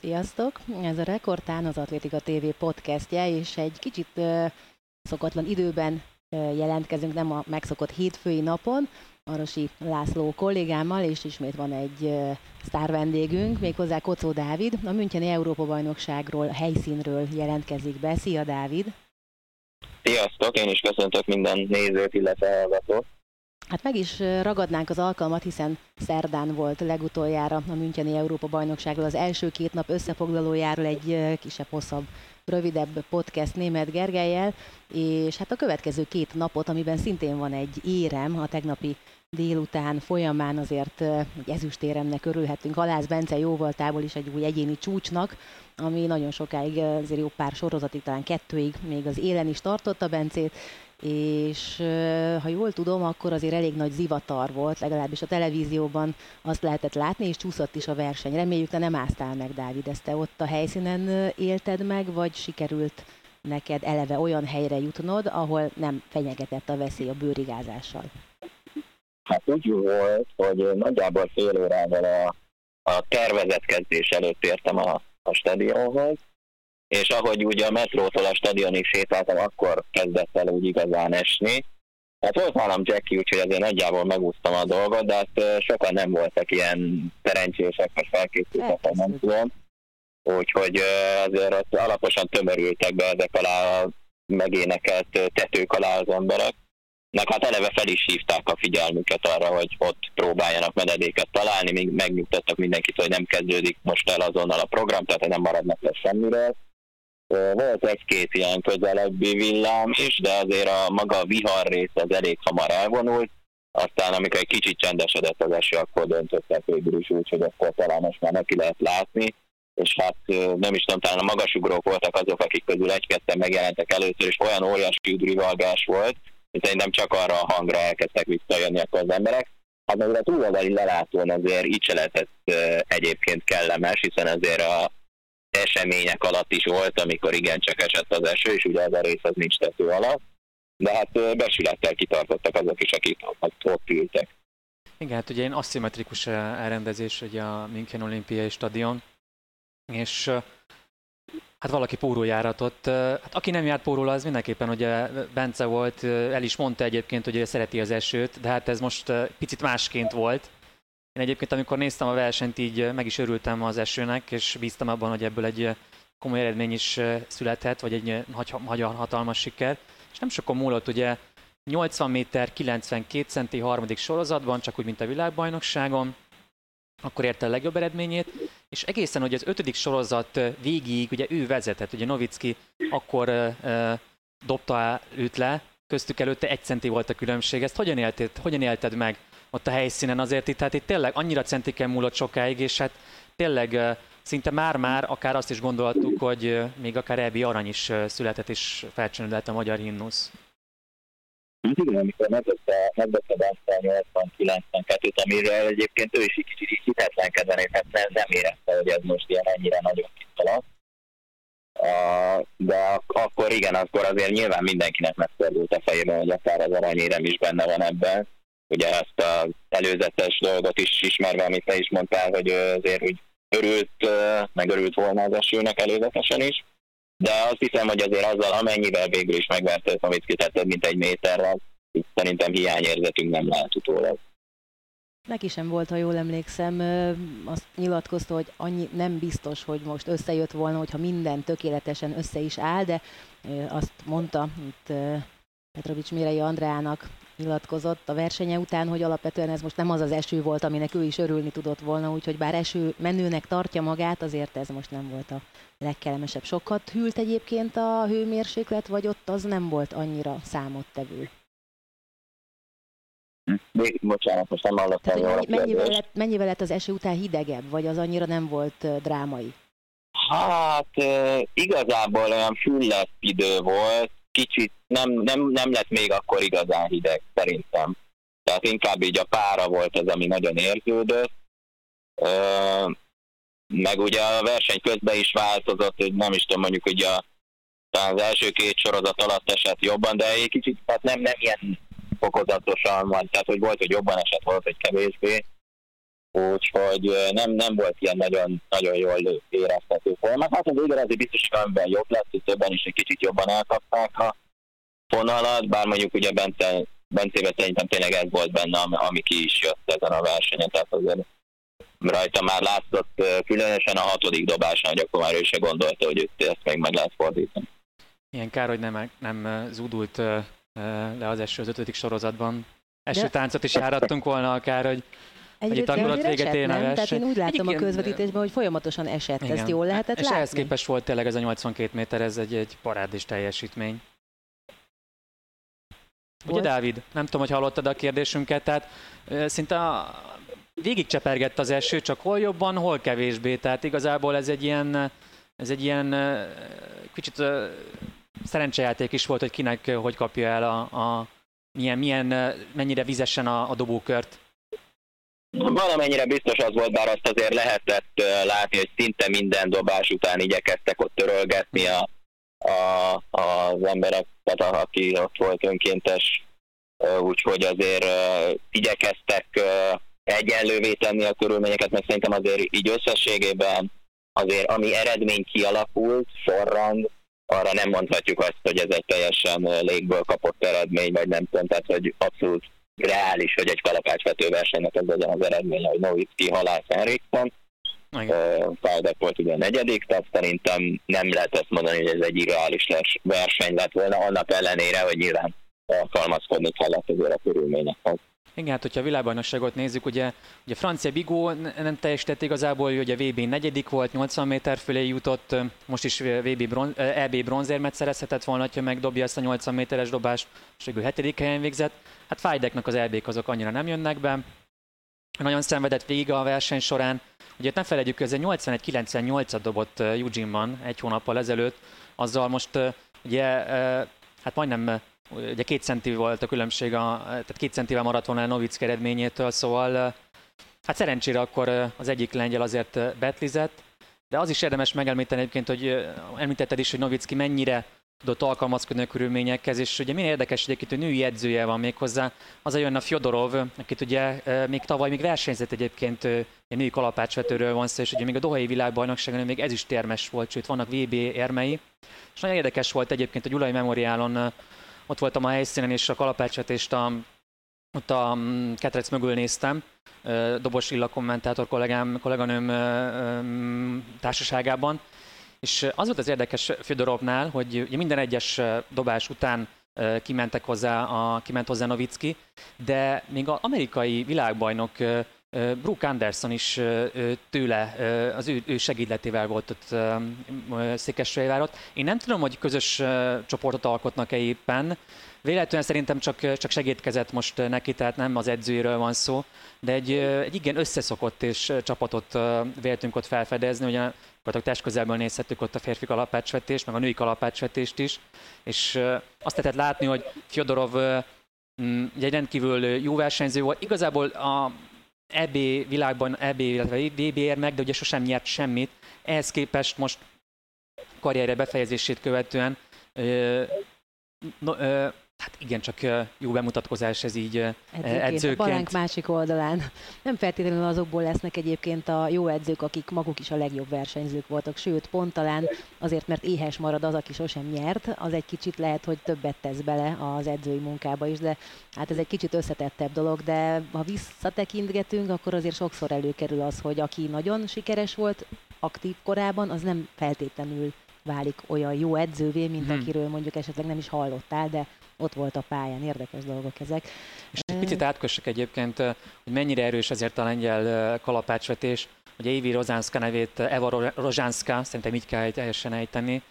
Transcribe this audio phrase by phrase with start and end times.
[0.00, 0.60] Sziasztok!
[0.82, 4.46] Ez a Rekordtán az Atlétika TV podcastje, és egy kicsit uh,
[5.02, 6.02] szokatlan időben
[6.36, 8.88] uh, jelentkezünk, nem a megszokott hétfői napon,
[9.24, 15.28] Arosi László kollégámmal, és ismét van egy uh, sztár vendégünk, méghozzá Kocó Dávid, a Müncheni
[15.28, 18.14] Európa-bajnokságról, a helyszínről jelentkezik be.
[18.14, 18.92] Szia Dávid!
[20.02, 20.58] Sziasztok!
[20.58, 23.04] Én is köszöntök minden nézőt, illetve hallgatót.
[23.70, 29.50] Hát meg is ragadnánk az alkalmat, hiszen szerdán volt legutoljára a Müncheni Európa-bajnokságról az első
[29.50, 32.04] két nap összefoglalójáról egy kisebb, hosszabb,
[32.44, 34.54] rövidebb podcast német Gergelyel,
[34.92, 38.96] és hát a következő két napot, amiben szintén van egy érem, a tegnapi
[39.30, 42.74] délután folyamán azért egy ezüstéremnek örülhetünk.
[42.74, 45.36] Halász Bence jóvoltából is egy új egyéni csúcsnak,
[45.76, 50.52] ami nagyon sokáig, azért jó pár sorozatig, talán kettőig még az élen is tartotta Bencét,
[51.02, 51.76] és
[52.42, 57.26] ha jól tudom, akkor azért elég nagy zivatar volt, legalábbis a televízióban azt lehetett látni,
[57.26, 58.34] és csúszott is a verseny.
[58.34, 63.04] Reméljük, te nem áztál meg, Dávid, ezt te ott a helyszínen élted meg, vagy sikerült
[63.40, 68.04] neked eleve olyan helyre jutnod, ahol nem fenyegetett a veszély a bőrigázással?
[69.22, 72.34] Hát úgy volt, hogy nagyjából fél órával a,
[72.82, 76.18] a tervezett kezdés előtt értem a, a stadionhoz,
[76.90, 81.64] és ahogy ugye a metrótól a stadionig sétáltam, akkor kezdett el úgy igazán esni.
[82.20, 86.50] Hát volt nálam Jackie, úgyhogy azért nagyjából megúsztam a dolgot, de hát sokan nem voltak
[86.50, 89.52] ilyen szerencsések, vagy felkészültek, nem tudom.
[90.22, 90.80] Úgyhogy
[91.26, 93.88] azért ott alaposan tömörültek be ezek alá a
[94.26, 96.54] megénekelt tetők alá az emberek.
[97.10, 101.90] Meg hát eleve fel is hívták a figyelmüket arra, hogy ott próbáljanak mededéket találni, még
[101.90, 106.56] megnyugtattak mindenkit, hogy nem kezdődik most el azonnal a program, tehát nem maradnak le semmiről
[107.52, 112.38] volt egy-két ilyen közelebbi villám is, de azért a maga a vihar rész az elég
[112.42, 113.30] hamar elvonult.
[113.72, 118.00] Aztán, amikor egy kicsit csendesedett az eső, akkor döntöttek végül is úgy, hogy akkor talán
[118.00, 119.34] most már neki lehet látni.
[119.74, 120.16] És hát
[120.56, 124.62] nem is tudom, talán a magasugrók voltak azok, akik közül egy-ketten megjelentek először, és olyan
[124.62, 126.16] óriási üdrivalgás volt,
[126.50, 129.48] hogy szerintem csak arra a hangra elkezdtek visszajönni akkor az emberek.
[129.86, 132.28] Hát meg a túloldali lelátón azért így se lehetett
[132.88, 134.92] egyébként kellemes, hiszen azért a
[135.50, 139.34] események alatt is volt, amikor igencsak esett az eső, és ugye az a rész az
[139.34, 140.20] nincs tető alatt,
[140.76, 143.18] de hát besülettel kitartottak azok is, akik
[143.62, 144.28] ott ültek.
[144.98, 149.02] Igen, hát ugye én aszimmetrikus elrendezés ugye a München olimpiai stadion,
[149.92, 150.26] és
[151.58, 156.56] hát valaki pórójáratot, hát aki nem járt póról, az mindenképpen ugye Bence volt, el is
[156.56, 160.50] mondta egyébként, hogy szereti az esőt, de hát ez most picit másként volt,
[161.20, 165.10] én egyébként, amikor néztem a versenyt, így meg is örültem az esőnek, és bíztam abban,
[165.10, 165.76] hogy ebből egy
[166.18, 168.24] komoly eredmény is születhet, vagy egy
[168.58, 169.78] magyar hatalmas siker.
[170.12, 171.16] És nem sokan múlott, ugye
[171.64, 176.14] 80 méter, 92 centi harmadik sorozatban, csak úgy, mint a világbajnokságon,
[177.02, 178.32] akkor érte a legjobb eredményét,
[178.68, 182.56] és egészen, hogy az ötödik sorozat végig, ugye ő vezetett, ugye Novicki
[182.90, 183.98] akkor uh,
[184.46, 187.62] dobta őt le, köztük előtte egy centi volt a különbség.
[187.62, 189.18] Ezt hogyan élted, hogyan élted meg?
[189.50, 192.90] Ott a helyszínen azért itt, hát itt tényleg annyira centiken múlott sokáig, és hát
[193.36, 198.86] tényleg szinte már-már akár azt is gondoltuk, hogy még akár Ebi Arany is született, és
[198.92, 200.32] felcsendült a magyar himnusz.
[201.62, 204.04] Hát igen, amikor megdötte, megdötte Bence
[204.38, 209.02] 80-92-t, amiről egyébként ő is egy kicsit hitetlenkedve, és hát nem, nem érezte, hogy ez
[209.02, 210.64] most ilyen ennyire nagyon kitalatt.
[211.80, 217.24] Uh, de akkor igen, akkor azért nyilván mindenkinek megfordult a fejében, hogy akár az aranyérem
[217.24, 218.28] is benne van ebben
[218.70, 223.90] ugye ezt az előzetes dolgot is ismerve, amit te is mondtál, hogy azért úgy örült,
[224.52, 226.64] meg örült volna az esőnek előzetesen is,
[227.16, 231.58] de azt hiszem, hogy azért azzal, amennyivel végül is megverte amit kitetted, mint egy méterrel,
[232.14, 234.18] szerintem hiányérzetünk nem lehet utólag.
[235.28, 236.80] Neki sem volt, ha jól emlékszem,
[237.44, 242.58] azt nyilatkozta, hogy annyi nem biztos, hogy most összejött volna, hogyha minden tökéletesen össze is
[242.58, 243.02] áll, de
[243.68, 244.92] azt mondta itt
[245.72, 247.08] Petrovics Mérei Andrának
[247.40, 251.04] nyilatkozott a versenye után, hogy alapvetően ez most nem az az eső volt, aminek ő
[251.04, 255.30] is örülni tudott volna, úgyhogy bár eső menőnek tartja magát, azért ez most nem volt
[255.30, 255.40] a
[255.78, 256.44] legkellemesebb.
[256.44, 261.30] Sokat hűlt egyébként a hőmérséklet, vagy ott az nem volt annyira számottevő?
[263.72, 267.86] Még, bocsánat, most nem hallottam mennyi, mennyivel, lett, mennyivel lett az eső után hidegebb, vagy
[267.86, 269.54] az annyira nem volt drámai?
[270.28, 270.96] Hát
[271.54, 277.96] igazából olyan füllett idő volt, kicsit nem, nem, nem lett még akkor igazán hideg szerintem.
[278.42, 281.30] Tehát inkább így a pára volt az, ami nagyon érződött.
[282.14, 282.90] Ö,
[283.66, 287.24] meg ugye a verseny közben is változott, hogy nem is tudom, mondjuk ugye a,
[287.90, 291.78] az első két sorozat alatt esett jobban, de egy kicsit tehát nem, nem ilyen
[292.18, 295.44] fokozatosan van, tehát hogy volt, hogy jobban esett, volt, hogy kevésbé.
[296.32, 300.48] Úgyhogy nem, nem volt ilyen nagyon, nagyon jól érezhető forma.
[300.50, 303.48] Hát az végre azért biztos, hogy amiben jobb lesz, hogy többen is egy kicsit jobban
[303.48, 304.36] elkapták a
[305.08, 306.82] fonalat, bár mondjuk ugye Bence,
[307.14, 311.26] Bencébe szerintem tényleg ez volt benne, ami ki is jött ezen a versenyen, tehát azért
[311.98, 316.48] rajta már látszott különösen a hatodik dobáson, hogy akkor már ő se gondolta, hogy őt
[316.48, 317.68] ezt meg meg lehet fordítani.
[318.30, 320.16] Ilyen kár, hogy nem, nem zúdult
[321.18, 322.66] le az első az ötödik sorozatban.
[323.02, 325.02] Első táncot is járattunk volna akár, hogy
[325.60, 329.42] egy itt akkor véget érne a Tehát én úgy látom a közvetítésben, hogy folyamatosan esett.
[329.42, 329.56] Igen.
[329.56, 330.36] Ezt jól lehetett És látni?
[330.36, 334.00] ehhez képest volt tényleg ez a 82 méter, ez egy, egy parádés teljesítmény.
[336.44, 336.60] Volt.
[336.60, 338.88] Ugye Dávid, nem tudom, hogy hallottad a kérdésünket, tehát
[339.46, 340.20] szinte a,
[340.74, 343.56] végig csepergett az eső, csak hol jobban, hol kevésbé.
[343.56, 345.10] Tehát igazából ez egy ilyen,
[345.56, 346.14] ez egy ilyen
[347.12, 347.42] kicsit
[348.44, 351.26] szerencsejáték is volt, hogy kinek hogy kapja el a, a
[351.78, 354.38] milyen, milyen, mennyire vizesen a, a dobókört.
[355.58, 361.00] Valamennyire biztos az volt, bár azt azért lehetett látni, hogy szinte minden dobás után igyekeztek
[361.00, 362.08] ott törölgetni a,
[362.58, 366.44] a, az emberek, tehát aki ott volt önkéntes,
[367.20, 368.06] úgyhogy azért
[368.70, 369.46] igyekeztek
[370.24, 373.92] egyenlővé tenni a körülményeket, mert szerintem azért így összességében
[374.32, 377.10] azért ami eredmény kialakult, sorrang,
[377.46, 381.86] arra nem mondhatjuk azt, hogy ez egy teljesen légből kapott eredmény, vagy nem tudom, tehát
[381.86, 382.64] hogy abszolút
[383.02, 387.52] reális, hogy egy kalapácsvető versenynek ez legyen az eredménye, hogy Novicki halász Henriksson.
[388.80, 392.86] Fájdek volt ugye a negyedik, tehát szerintem nem lehet azt mondani, hogy ez egy irreális
[393.22, 395.54] verseny lett volna, annak ellenére, hogy nyilván
[395.86, 398.18] alkalmazkodni kellett azért a körülményekhez.
[398.54, 400.32] Igen, hát hogyha a világbajnokságot nézzük, ugye,
[400.66, 405.56] ugye francia Bigó nem teljesített igazából, hogy a VB negyedik volt, 80 méter fölé jutott,
[405.86, 410.46] most is VB bronz, EB bronzérmet szerezhetett volna, ha megdobja ezt a 80 méteres dobást,
[410.78, 411.92] és végül hetedik helyen végzett.
[412.30, 414.38] Hát Fájdeknak az EB-k azok annyira nem jönnek be.
[415.38, 417.20] Nagyon szenvedett végig a verseny során.
[417.58, 421.76] Ugye nem felejtjük, hogy ez egy 81-98-at dobott Eugene-ban egy hónappal ezelőtt,
[422.14, 422.78] azzal most
[423.22, 423.42] ugye
[424.42, 425.00] hát majdnem
[425.30, 429.50] ugye két centi volt a különbség, a, tehát két centivel maradt volna a Novicki eredményétől,
[429.50, 430.14] szóval
[430.86, 433.82] hát szerencsére akkor az egyik lengyel azért betlizett,
[434.28, 437.84] de az is érdemes megemlíteni egyébként, hogy említetted is, hogy Novicki mennyire
[438.20, 442.32] tudott alkalmazkodni a körülményekhez, és ugye milyen érdekes egyébként, hogy női edzője van még hozzá,
[442.62, 446.46] az jön a Fyodorov, akit ugye még tavaly még versenyzett egyébként egy
[446.76, 450.50] női kalapácsvetőről van szó, és ugye még a Dohai világbajnokságon még ez is termes volt,
[450.50, 451.80] sőt vannak VB érmei,
[452.34, 454.52] és nagyon érdekes volt egyébként a Gyulai Memoriálon
[455.06, 457.12] ott voltam a helyszínen, és a kalapácsvetést a,
[457.96, 459.82] ott a mm, ketrec mögül néztem,
[460.60, 462.66] Dobos Illa kommentátor kollégám, kolléganőm
[464.20, 465.00] társaságában,
[465.60, 469.68] és az volt az érdekes Fyodorovnál, hogy minden egyes dobás után
[470.22, 472.36] kimentek hozzá, a, kiment hozzá Novicki,
[472.84, 474.90] de még az amerikai világbajnok
[475.82, 476.80] Brooke Anderson is
[477.50, 477.94] tőle,
[478.36, 479.94] az ő, ő segítletével volt ott
[480.98, 481.76] Székesfehérvárot.
[481.92, 483.02] Én nem tudom, hogy közös
[483.46, 484.96] csoportot alkotnak-e éppen,
[485.42, 489.44] Véletlenül szerintem csak, csak segítkezett most neki, tehát nem az edzőjéről van szó,
[489.80, 492.38] de egy, egy igen összeszokott és csapatot
[492.80, 494.00] véltünk ott felfedezni, ugye
[494.44, 498.20] a testközelből nézhettük ott a férfi kalapácsvetést, meg a női kalapácsvetést is,
[498.62, 499.00] és
[499.42, 500.96] azt lehetett látni, hogy Fyodorov
[502.20, 503.82] egy rendkívül jó versenyző volt.
[503.82, 504.72] Igazából a
[505.26, 505.52] EB
[505.88, 508.90] világban, EB, illetve VB meg, de ugye sosem nyert semmit.
[509.22, 510.18] Ehhez képest most
[511.20, 512.76] karrierje befejezését követően
[515.40, 515.96] Hát igen, csak
[516.38, 518.22] jó bemutatkozás ez így edzőként.
[518.22, 518.60] edzőként.
[518.60, 519.82] A balánk másik oldalán.
[520.22, 524.76] Nem feltétlenül azokból lesznek egyébként a jó edzők, akik maguk is a legjobb versenyzők voltak,
[524.76, 525.68] sőt, pont talán
[525.98, 529.80] azért, mert éhes marad az, aki sosem nyert, az egy kicsit lehet, hogy többet tesz
[529.80, 531.56] bele az edzői munkába is, de
[531.94, 537.00] hát ez egy kicsit összetettebb dolog, de ha visszatekintgetünk, akkor azért sokszor előkerül az, hogy
[537.00, 538.46] aki nagyon sikeres volt
[538.80, 540.92] aktív korában, az nem feltétlenül
[541.22, 543.00] válik olyan jó edzővé, mint hmm.
[543.00, 544.86] akiről mondjuk esetleg nem is hallottál, de
[545.20, 547.04] ott volt a pályán, érdekes dolgok ezek.
[547.50, 548.96] És egy picit átkössek egyébként,
[549.44, 555.26] hogy mennyire erős ezért a lengyel kalapácsvetés, hogy Évi Rozánszka nevét, Eva Rozsánszka, szerintem így
[555.26, 556.42] kell teljesen ejteni.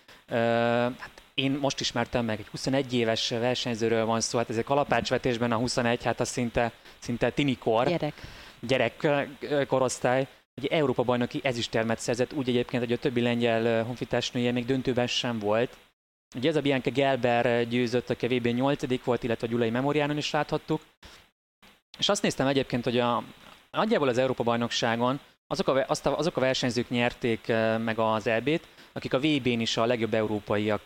[0.97, 5.51] Hát én most ismertem meg, egy 21 éves versenyzőről van szó, hát ez egy kalapácsvetésben
[5.51, 7.87] a 21, hát az szinte, szinte tinikor.
[7.87, 8.13] Gyerek.
[8.59, 9.07] Gyerek
[9.67, 15.07] korosztály egy Európa bajnoki ezüstérmet szerzett, úgy egyébként, hogy a többi lengyel honfitársnője még döntőben
[15.07, 15.77] sem volt.
[16.35, 20.17] Ugye ez a Bianca Gelber győzött, aki a VB 8 volt, illetve a Gyulai Memoriánon
[20.17, 20.81] is láthattuk.
[21.97, 23.23] És azt néztem egyébként, hogy a,
[23.71, 27.47] nagyjából az Európa-bajnokságon azok a, azt a, azok a versenyzők nyerték
[27.83, 30.81] meg az EB-t, akik a VB-n is a legjobb európaiak,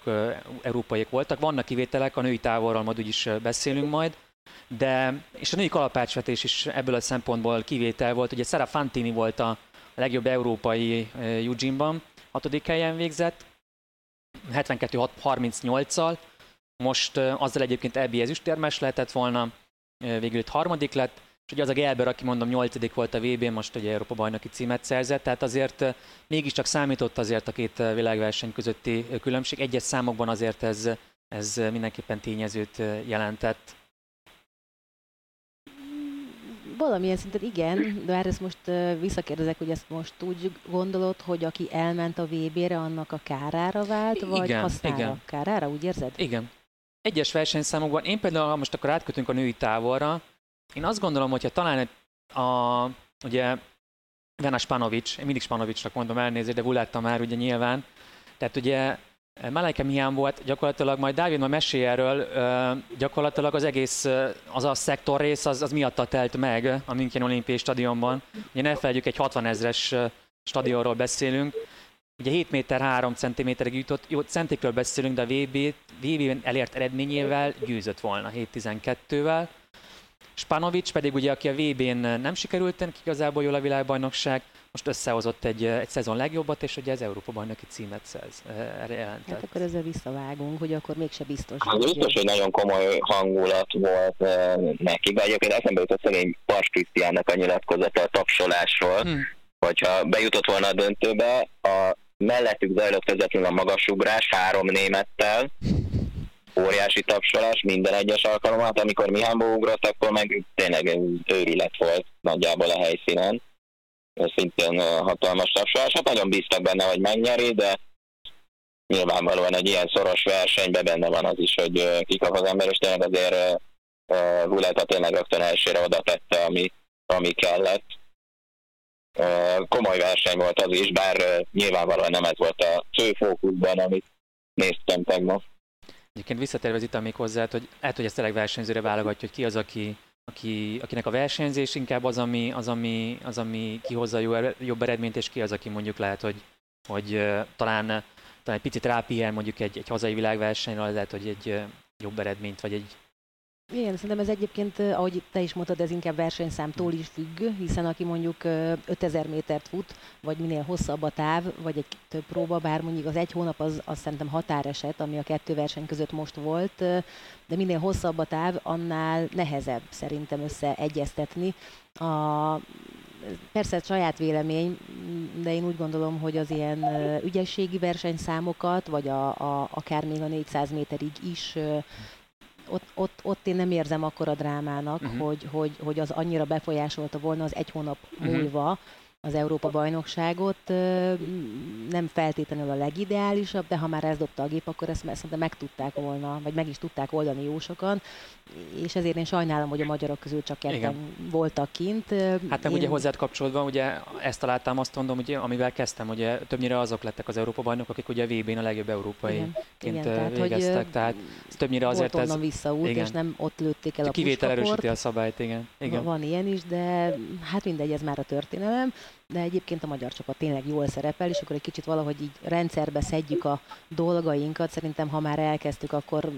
[0.62, 1.40] európaiak voltak.
[1.40, 4.18] Vannak kivételek, a női távolról majd úgyis beszélünk majd,
[4.68, 8.32] De, és a női kalapácsvetés is ebből a szempontból kivétel volt.
[8.32, 9.58] Ugye Sarah Fantini volt a
[9.96, 13.46] legjobb európai Eugene-ban, hatodik helyen végzett,
[14.54, 16.18] 72-38-szal,
[16.84, 19.52] most azzal egyébként Ebi ezüstérmes lehetett volna,
[19.98, 23.44] végül itt harmadik lett, és ugye az a Gelber, aki mondom nyolcadik volt a vb
[23.44, 25.86] most ugye Európa bajnoki címet szerzett, tehát azért
[26.28, 29.60] mégiscsak számított azért a két világverseny közötti különbség.
[29.60, 30.90] Egyes számokban azért ez,
[31.28, 33.76] ez mindenképpen tényezőt jelentett.
[36.84, 38.58] Valamilyen szinten igen, de hát ezt most
[39.00, 44.20] visszakérdezek, hogy ezt most úgy gondolod, hogy aki elment a VB-re, annak a kárára vált,
[44.20, 45.22] vagy igen, hasznára igen.
[45.26, 46.14] kárára, úgy érzed?
[46.16, 46.50] Igen.
[47.02, 50.22] Egyes versenyszámokban, én például, ha most akkor átkötünk a női távolra,
[50.74, 51.90] én azt gondolom, hogyha talán
[52.34, 52.86] a,
[53.26, 53.58] ugye
[54.36, 57.86] Vena Spanovic, én mindig Spanovicsnak mondom elnézést, de Vuletta már ugye nyilván,
[58.38, 58.98] tehát ugye
[59.42, 62.28] Malajka Mián volt, gyakorlatilag majd Dávid majd mesél erről,
[62.98, 64.06] gyakorlatilag az egész,
[64.52, 68.22] az a szektor rész, az, az miatta telt meg a München olimpiai stadionban.
[68.52, 69.96] Ugye ne felejtjük, egy 60 ezres
[70.44, 71.54] stadionról beszélünk,
[72.18, 77.54] ugye 7 méter 3 centiméterig jutott, jó, centikről beszélünk, de a VB, VB-ben elért eredményével
[77.66, 79.48] győzött volna 7-12-vel.
[80.34, 84.42] Spanovic pedig ugye, aki a VB-n nem sikerült igazából jól a világbajnokság,
[84.74, 88.44] most összehozott egy, egy szezon legjobbat, és ugye az Európa bajnoki címet szerz,
[88.82, 89.34] erre jelentett.
[89.34, 91.58] Hát akkor ezzel visszavágunk, hogy akkor mégse biztos.
[91.66, 94.18] Hát biztos, hogy nagyon komoly hangulat volt
[94.78, 99.22] neki, de egyébként eszembe jutott szegény Pars Krisztiánnak a nyilatkozata a tapsolásról, hmm.
[99.60, 105.52] hogyha bejutott volna a döntőbe, a mellettük zajlott közvetlenül a magasugrás három némettel,
[106.60, 112.84] óriási tapsolás minden egyes alkalommal, amikor Mihánba ugrott, akkor meg tényleg őrület volt nagyjából a
[112.84, 113.42] helyszínen.
[114.36, 115.94] Szintén hatalmas tapsolás.
[115.94, 117.80] Hát nagyon bíztak benne, hogy megnyeri, de
[118.94, 123.14] nyilvánvalóan egy ilyen szoros versenyben benne van az is, hogy kikap az ember, és tényleg
[123.14, 123.62] azért
[124.46, 126.72] Vuleta tényleg rögtön elsőre oda tette, ami,
[127.06, 127.86] ami kellett.
[129.68, 134.06] Komoly verseny volt az is, bár nyilvánvalóan nem ez volt a fő fókuszban, amit
[134.54, 135.44] néztem tegnap.
[136.14, 139.46] Egyébként visszatérve az itt még hozzá, hogy lehet, hogy ezt tényleg versenyzőre válogatja, hogy ki
[139.46, 139.98] az, aki,
[140.34, 145.16] aki, akinek a versenyzés inkább az, ami, az, ami, az, ami kihozza jó, jobb eredményt,
[145.16, 146.42] és ki az, aki mondjuk lehet, hogy,
[146.88, 147.10] hogy
[147.56, 147.86] talán,
[148.44, 151.62] talán egy picit rápihen mondjuk egy, egy hazai világversenyre, lehet, hogy egy
[152.04, 152.96] jobb eredményt, vagy egy
[153.74, 158.04] igen, szerintem ez egyébként, ahogy te is mondtad, ez inkább versenyszámtól is függ, hiszen aki
[158.04, 163.06] mondjuk 5000 métert fut, vagy minél hosszabb a táv, vagy egy több próba, bár mondjuk
[163.06, 166.78] az egy hónap az, az szerintem határeset, ami a kettő verseny között most volt,
[167.48, 171.54] de minél hosszabb a táv, annál nehezebb szerintem összeegyeztetni.
[172.00, 172.60] A,
[173.52, 174.78] persze saját vélemény,
[175.42, 176.86] de én úgy gondolom, hogy az ilyen
[177.24, 181.58] ügyességi versenyszámokat, vagy a, a, akár még a 400 méterig is
[182.68, 185.20] ott, ott, ott én nem érzem akkor a drámának, uh-huh.
[185.20, 188.36] hogy, hogy, hogy az annyira befolyásolta volna az egy hónap uh-huh.
[188.36, 188.78] múlva,
[189.26, 190.58] az Európa bajnokságot.
[191.90, 195.58] Nem feltétlenül a legideálisabb, de ha már ez dobta a gép, akkor ezt szerintem meg
[195.58, 198.02] tudták volna, vagy meg is tudták oldani jó sokan,
[198.84, 200.96] és ezért én sajnálom, hogy a magyarok közül csak ketten
[201.32, 202.10] voltak kint.
[202.50, 202.78] Hát nem én...
[202.78, 207.28] ugye hozzád kapcsolódva, ugye ezt találtam, azt mondom, ugye, amivel kezdtem, ugye többnyire azok lettek
[207.28, 210.88] az Európa bajnokok, akik ugye a VB-n a legjobb európai igen, igen, tehát, végeztek, hogy,
[210.88, 211.16] tehát
[211.50, 212.38] ez többnyire azért ez...
[212.38, 213.06] visszaút, igen.
[213.06, 215.68] és nem ott lőtték el a Kivétel erősíti a szabályt, igen.
[215.78, 216.04] igen.
[216.04, 217.16] Van ilyen is, de
[217.52, 218.94] hát mindegy, ez már a történelem
[219.28, 223.02] de egyébként a magyar csapat tényleg jól szerepel, és akkor egy kicsit valahogy így rendszerbe
[223.02, 224.72] szedjük a dolgainkat.
[224.72, 226.32] Szerintem, ha már elkezdtük, akkor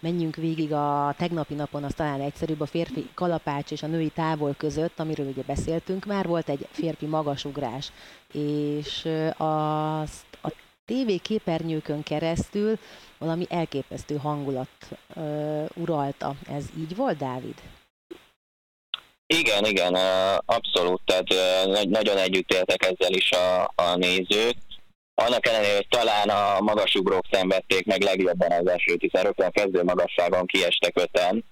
[0.00, 4.54] menjünk végig a tegnapi napon, az talán egyszerűbb a férfi kalapács és a női távol
[4.58, 7.92] között, amiről ugye beszéltünk már, volt egy férfi magasugrás,
[8.32, 10.52] és azt a
[10.84, 12.78] TV képernyőkön keresztül
[13.18, 14.68] valami elképesztő hangulat
[15.16, 16.34] uh, uralta.
[16.48, 17.54] Ez így volt, Dávid?
[19.34, 19.94] Igen, igen,
[20.44, 21.28] abszolút, tehát
[21.88, 24.54] nagyon együtt éltek ezzel is a, a nézők.
[25.14, 30.46] Annak ellenére, hogy talán a magasugrók szenvedték meg legjobban az esőt, hiszen rögtön kezdő magasságon
[30.46, 31.44] kiestek öten,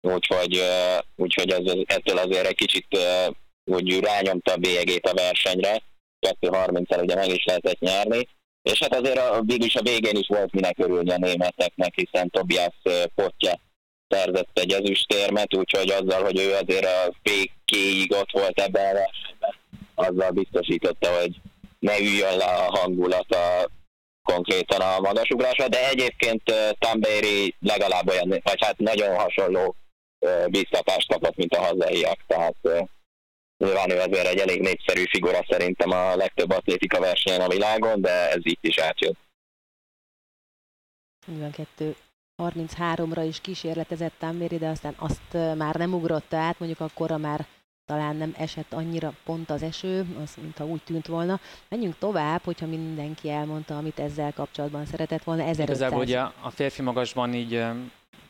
[0.00, 0.62] úgyhogy,
[1.16, 2.98] úgyhogy ez, ettől azért egy kicsit
[3.64, 5.82] úgy rányomta a bélyegét a versenyre,
[6.26, 8.28] 2.30-el ugye meg is lehetett nyerni,
[8.62, 12.74] és hát azért a, végülis a végén is volt minek örülni a németeknek, hiszen Tobias
[13.14, 13.60] Potja
[14.10, 19.54] szerzett egy ezüstérmet, úgyhogy azzal, hogy ő azért a fékéig ott volt ebben a versenyben,
[19.94, 21.40] azzal biztosította, hogy
[21.78, 23.70] ne üljön le a hangulat a
[24.22, 26.42] konkrétan a magasugrásra, de egyébként
[26.78, 29.74] Tambéri legalább olyan, vagy hát nagyon hasonló
[30.46, 32.56] biztatást kapott, mint a hazaiak, tehát
[33.58, 38.30] nyilván ő azért egy elég népszerű figura szerintem a legtöbb atlétika versenyen a világon, de
[38.30, 39.18] ez itt is átjött.
[41.26, 41.96] 42
[42.40, 47.46] 33-ra is kísérletezett Tambéri, de aztán azt már nem ugrotta át, mondjuk akkora már
[47.84, 51.40] talán nem esett annyira pont az eső, az mintha úgy tűnt volna.
[51.68, 55.42] Menjünk tovább, hogyha mindenki elmondta, amit ezzel kapcsolatban szeretett volna.
[55.42, 55.76] 1500.
[55.76, 57.64] Igazából ugye a férfi magasban így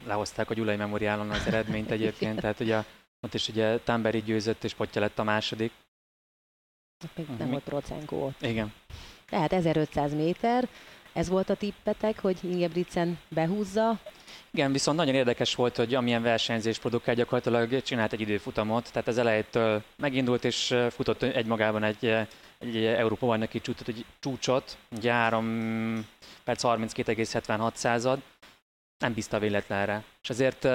[0.07, 2.85] lehozták a Gyulai Memoriálon az eredményt egyébként, tehát ugye
[3.21, 5.73] ott is ugye Tamberi győzött, és Potya lett a második.
[7.17, 7.51] Még nem uh-huh.
[7.51, 8.43] volt Procenko ott.
[8.43, 8.73] Igen.
[9.29, 10.69] Tehát 1500 méter,
[11.13, 13.99] ez volt a tippetek, hogy Ingebrigtsen behúzza.
[14.51, 19.19] Igen, viszont nagyon érdekes volt, hogy amilyen versenyzés produkál, gyakorlatilag csinált egy időfutamot, tehát az
[19.19, 22.07] elejétől megindult és futott egymagában egy,
[22.59, 26.07] egy Európa bajnoki csúcsot, egy csúcsot, ugye 3
[26.45, 28.21] perc 32,76 század,
[28.99, 30.05] nem bízta véletlenre.
[30.23, 30.69] És azért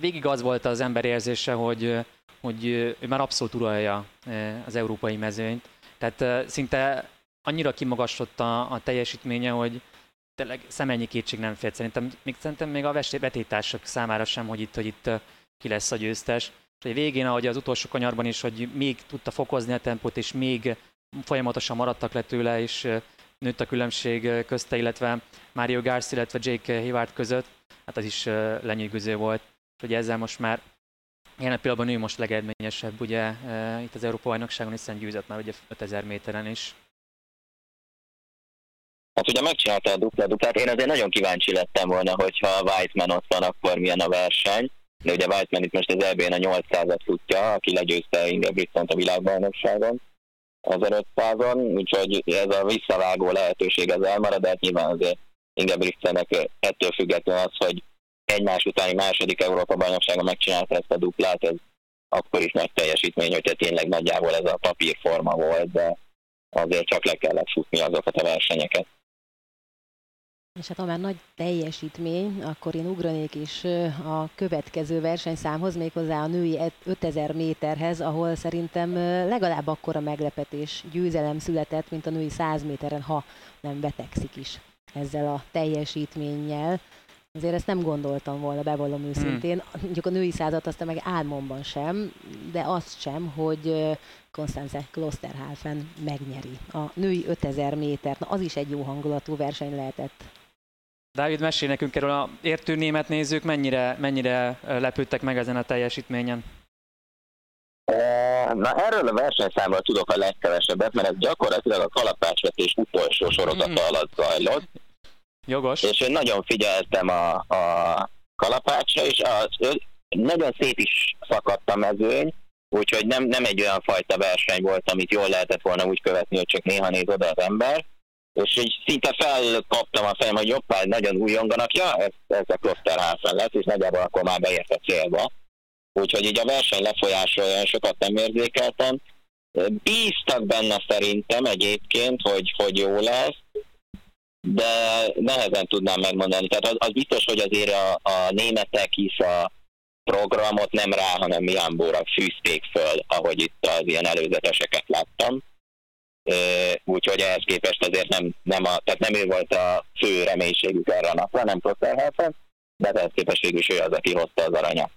[0.00, 1.98] végig az volt az ember érzése, hogy,
[2.40, 4.04] hogy ő már abszolút uralja
[4.66, 5.68] az európai mezőnyt.
[5.98, 7.08] Tehát szinte
[7.42, 9.80] annyira kimagasott a, a teljesítménye, hogy
[10.34, 11.74] tényleg szemennyi kétség nem fért.
[11.74, 15.10] Szerintem még, szerintem még a vetétársak számára sem, hogy itt, hogy itt
[15.58, 16.52] ki lesz a győztes.
[16.84, 20.32] És a végén, ahogy az utolsó kanyarban is, hogy még tudta fokozni a tempót, és
[20.32, 20.76] még
[21.22, 22.88] folyamatosan maradtak le tőle, és
[23.38, 25.20] nőtt a különbség közte, illetve
[25.52, 27.46] Mario Garcia, illetve Jake Hivard között,
[27.86, 28.24] hát az is
[28.62, 29.42] lenyűgöző volt.
[29.80, 30.60] Hogy ezzel most már
[31.38, 33.34] Jelen pillanatban ő most legedményesebb ugye
[33.82, 36.74] itt az Európa bajnokságon, hiszen győzött már ugye 5000 méteren is.
[39.14, 43.24] Hát ugye megcsinálta a dupla duplát, én azért nagyon kíváncsi lettem volna, hogyha Weizmann ott
[43.28, 44.70] van, akkor milyen a verseny.
[45.04, 50.00] De ugye Weizmann itt most az EB-n a 800-at futja, aki legyőzte Ingebrigtsen a világbajnokságon
[50.68, 55.18] 1500-on, úgyhogy ez a visszavágó lehetőség az elmarad, de hát nyilván azért
[55.54, 57.82] Ingebrigtsennek ettől függetlenül az, hogy
[58.24, 61.54] egymás utáni második Európa bajnokságon megcsinálta ezt a duplát, ez
[62.08, 65.96] akkor is nagy teljesítmény, hogyha tényleg nagyjából ez a papírforma volt, de
[66.50, 68.86] azért csak le kellett futni azokat a versenyeket.
[70.58, 73.64] És hát ha már nagy teljesítmény, akkor én ugranék is
[74.04, 78.94] a következő versenyszámhoz, méghozzá a női 5000 méterhez, ahol szerintem
[79.28, 83.24] legalább akkora meglepetés, győzelem született, mint a női 100 méteren, ha
[83.60, 84.60] nem betegszik is
[84.94, 86.80] ezzel a teljesítménnyel.
[87.32, 89.62] Azért ezt nem gondoltam volna, bevallom őszintén.
[89.70, 89.80] Hmm.
[89.82, 92.12] Mondjuk a női százat aztán meg álmomban sem,
[92.52, 93.96] de azt sem, hogy
[94.30, 98.18] Konstanze Klosterhalfen megnyeri a női 5000 métert.
[98.18, 100.24] Na az is egy jó hangulatú verseny lehetett.
[101.14, 106.44] Dávid, mesél nekünk erről a értő német nézők, mennyire, mennyire lepődtek meg ezen a teljesítményen?
[108.54, 113.86] Na erről a versenyszámról tudok a legkevesebbet, mert ez gyakorlatilag a kalapácsvetés utolsó sorozata mm.
[113.88, 114.68] alatt zajlott.
[115.46, 115.82] Jogos.
[115.82, 122.34] És én nagyon figyeltem a, a kalapácsra, és az, nagyon szét is szakadt a mezőny,
[122.68, 126.46] úgyhogy nem, nem egy olyan fajta verseny volt, amit jól lehetett volna úgy követni, hogy
[126.46, 127.84] csak néha néz oda az ember.
[128.32, 133.34] És így szinte felkaptam a fejem, hogy jobbá, nagyon újonganak, ja, ez, ez a Klosterháfen
[133.34, 135.30] lesz, és nagyjából akkor már beért a célba.
[135.92, 139.00] Úgyhogy így a verseny lefolyásról olyan sokat nem érzékeltem.
[139.82, 143.36] Bíztak benne szerintem egyébként, hogy, hogy jó lesz,
[144.48, 146.48] de nehezen tudnám megmondani.
[146.48, 149.52] Tehát az, az biztos, hogy azért a, a németek is a
[150.04, 155.42] programot nem rá, hanem Miánbóra fűzték föl, ahogy itt az ilyen előzeteseket láttam.
[156.84, 161.10] Úgyhogy ehhez képest azért nem, nem, a, tehát nem ő volt a fő reménységük erre
[161.10, 162.34] a napra, nem Prosserhelfen,
[162.76, 164.90] de ehhez képest végül is ő az, aki hozta az aranyat.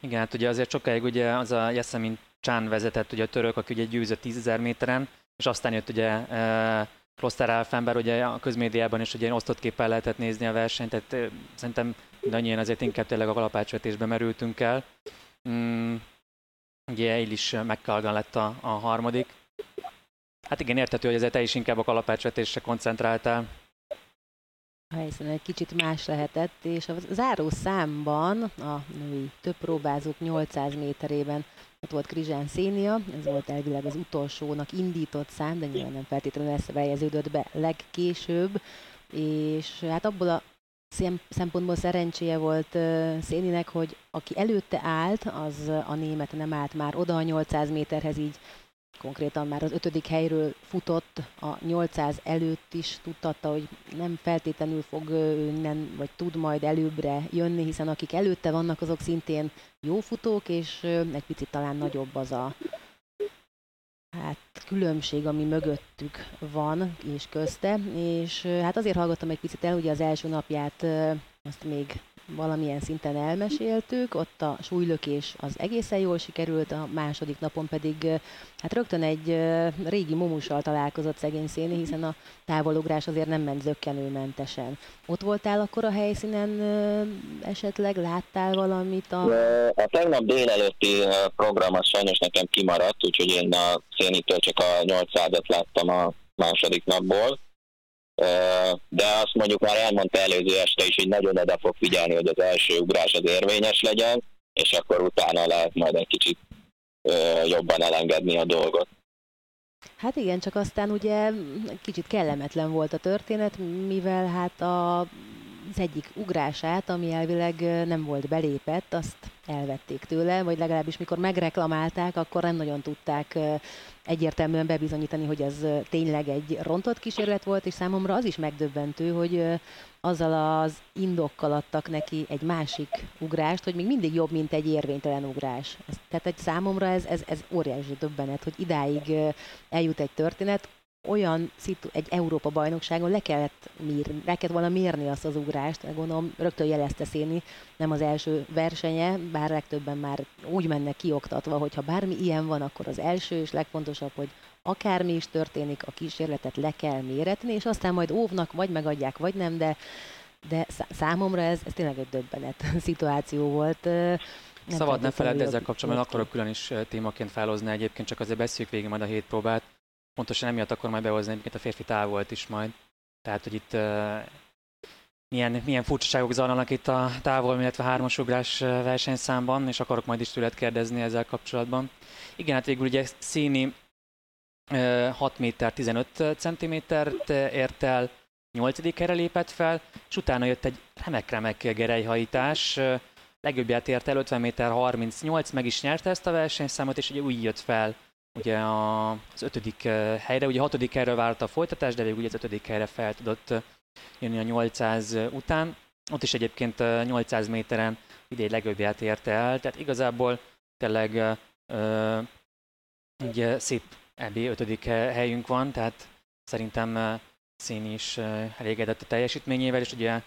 [0.00, 3.72] Igen, hát ugye azért sokáig ugye az a Jessemin Csán vezetett, ugye a török, aki
[3.72, 9.14] ugye győzött 10.000 méteren, és aztán jött ugye e, Kloster Alfenber, ugye a közmédiában is
[9.14, 11.94] ugye osztott képpel lehetett nézni a versenyt, tehát e, szerintem
[12.30, 14.84] annyian azért inkább tényleg a kalapácsvetésbe merültünk el.
[15.48, 15.96] Mm,
[16.90, 19.26] ugye Eil is McCalgan lett a, a harmadik.
[20.48, 23.48] Hát igen, értető, hogy ezért te is inkább a kalapácsvetésre koncentráltál.
[24.94, 30.74] A helyszín egy kicsit más lehetett, és a záró számban a női több próbázók 800
[30.74, 31.44] méterében
[31.80, 36.52] ott volt Krizsán Szénia, ez volt elvileg az utolsónak indított szám, de nyilván nem feltétlenül
[36.52, 38.60] ezt fejeződött be legkésőbb,
[39.12, 40.42] és hát abból a
[41.28, 42.78] szempontból szerencséje volt
[43.22, 48.18] Széninek, hogy aki előtte állt, az a német nem állt már oda a 800 méterhez,
[48.18, 48.38] így
[48.98, 55.08] konkrétan már az ötödik helyről futott, a 800 előtt is tudtatta, hogy nem feltétlenül fog
[55.48, 60.82] innen, vagy tud majd előbbre jönni, hiszen akik előtte vannak, azok szintén jó futók, és
[61.12, 62.54] egy picit talán nagyobb az a
[64.10, 69.90] hát, különbség, ami mögöttük van és közte, és hát azért hallgattam egy picit el, ugye
[69.90, 70.82] az első napját
[71.42, 72.00] azt még
[72.36, 78.06] valamilyen szinten elmeséltük, ott a súlylökés az egészen jól sikerült, a második napon pedig
[78.58, 79.38] hát rögtön egy
[79.84, 82.14] régi mumussal találkozott szegény széni, hiszen a
[82.44, 84.78] távolugrás azért nem ment zöggenőmentesen.
[85.06, 86.60] Ott voltál akkor a helyszínen
[87.42, 89.12] esetleg, láttál valamit?
[89.12, 89.24] A,
[89.74, 90.92] a tegnap délelőtti
[91.36, 96.84] program az sajnos nekem kimaradt, úgyhogy én a szénitől csak a 800 láttam a második
[96.84, 97.38] napból
[98.88, 102.42] de azt mondjuk már elmondta előző este is, hogy nagyon oda fog figyelni, hogy az
[102.42, 106.38] első ugrás az érvényes legyen, és akkor utána lehet majd egy kicsit
[107.44, 108.88] jobban elengedni a dolgot.
[109.96, 111.30] Hát igen, csak aztán ugye
[111.82, 117.54] kicsit kellemetlen volt a történet, mivel hát a, az egyik ugrását, ami elvileg
[117.86, 119.16] nem volt belépett, azt
[119.48, 123.38] elvették tőle, vagy legalábbis mikor megreklamálták, akkor nem nagyon tudták
[124.04, 129.60] egyértelműen bebizonyítani, hogy ez tényleg egy rontott kísérlet volt, és számomra az is megdöbbentő, hogy
[130.00, 135.24] azzal az indokkal adtak neki egy másik ugrást, hogy még mindig jobb, mint egy érvénytelen
[135.24, 135.76] ugrás.
[136.08, 139.12] Tehát egy számomra ez, ez, ez óriási döbbenet, hogy idáig
[139.70, 140.68] eljut egy történet,
[141.06, 145.94] olyan szitu- egy Európa bajnokságon le kellett, mérni, le kellett volna mérni azt az ugrást,
[145.94, 147.42] gondolom rögtön jelezte Széni,
[147.76, 152.62] nem az első versenye, bár legtöbben már úgy mennek kioktatva, hogy ha bármi ilyen van,
[152.62, 154.28] akkor az első és legfontosabb, hogy
[154.62, 159.34] akármi is történik, a kísérletet le kell méretni, és aztán majd óvnak, vagy megadják, vagy
[159.34, 159.76] nem, de,
[160.48, 163.84] de számomra ez, ez tényleg egy döbbenet szituáció volt.
[163.84, 168.72] Nem Szabad ne feledd ezzel kapcsolatban, akkor külön is témaként felhozni egyébként, csak azért beszéljük
[168.72, 169.62] végig majd a hét próbát
[170.18, 172.70] pontosan emiatt akkor majd behozni egyébként a férfi távolt is majd.
[173.22, 174.18] Tehát, hogy itt uh,
[175.28, 180.54] milyen, milyen furcsaságok zajlanak itt a távol, illetve hármasugrás versenyszámban, és akarok majd is tőled
[180.54, 181.90] kérdezni ezzel kapcsolatban.
[182.36, 183.74] Igen, hát végül ugye Színi
[184.70, 188.10] uh, 6 méter 15 centimétert ért el,
[188.52, 188.96] 8.
[188.96, 192.80] helyre lépett fel, és utána jött egy remek-remek gerejhajítás,
[193.40, 197.42] legjobbját ért el 50 méter 38, meg is nyerte ezt a versenyszámot, és ugye úgy
[197.42, 197.94] jött fel
[198.38, 202.26] ugye az ötödik eh, helyre, ugye a hatodik helyre várta a folytatás, de végül ugye
[202.26, 203.62] az ötödik helyre fel tudott eh,
[204.18, 205.76] jönni a 800 után.
[206.12, 207.98] Ott is egyébként 800 eh, méteren
[208.28, 210.38] idén legjobbját érte el, tehát igazából
[210.76, 211.36] tényleg
[211.72, 212.26] uh,
[213.16, 213.82] egy szép
[214.14, 216.08] EB ötödik helyünk van, tehát
[216.44, 217.20] szerintem
[217.56, 218.18] Szín is
[218.58, 220.22] elégedett a teljesítményével, és ugye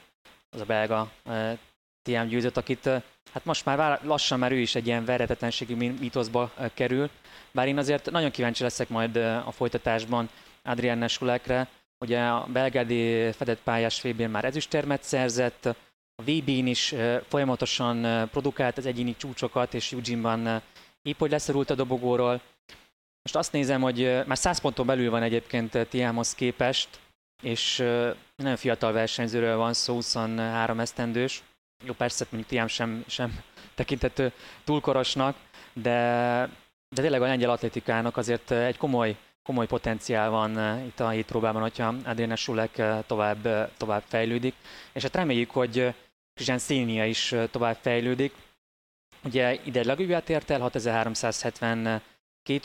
[0.49, 1.11] az a belga
[2.01, 2.85] TM győzött, akit
[3.33, 7.09] hát most már lassan már ő is egy ilyen verhetetlenségi mítoszba kerül,
[7.51, 10.29] bár én azért nagyon kíváncsi leszek majd a folytatásban
[10.63, 11.67] Adrienne Sulekre,
[11.99, 15.65] ugye a belgádi fedett pályás vb már ezüstérmet szerzett,
[16.15, 16.95] a VB-n is
[17.27, 20.61] folyamatosan produkált az egyéni csúcsokat, és Eugene-ban
[21.01, 22.41] épp hogy leszorult a dobogóról.
[23.21, 26.89] Most azt nézem, hogy már 100 ponton belül van egyébként Tiámhoz képest,
[27.43, 27.77] és
[28.35, 31.43] nagyon fiatal versenyzőről van szó, 23 esztendős.
[31.83, 33.43] Jó, persze mondjuk Tiám sem, sem
[33.75, 34.31] tekintető
[34.63, 35.35] túlkorosnak,
[35.73, 36.49] de
[36.95, 41.61] de tényleg a lengyel atlétikának azért egy komoly, komoly potenciál van itt a hét próbában,
[41.61, 44.53] hogyha Adriana Sulek tovább, tovább fejlődik.
[44.93, 45.93] És hát reméljük, hogy
[46.33, 48.33] Krizsán Szénia is tovább fejlődik.
[49.23, 52.01] Ugye ide egy legjobbját ért el, 6372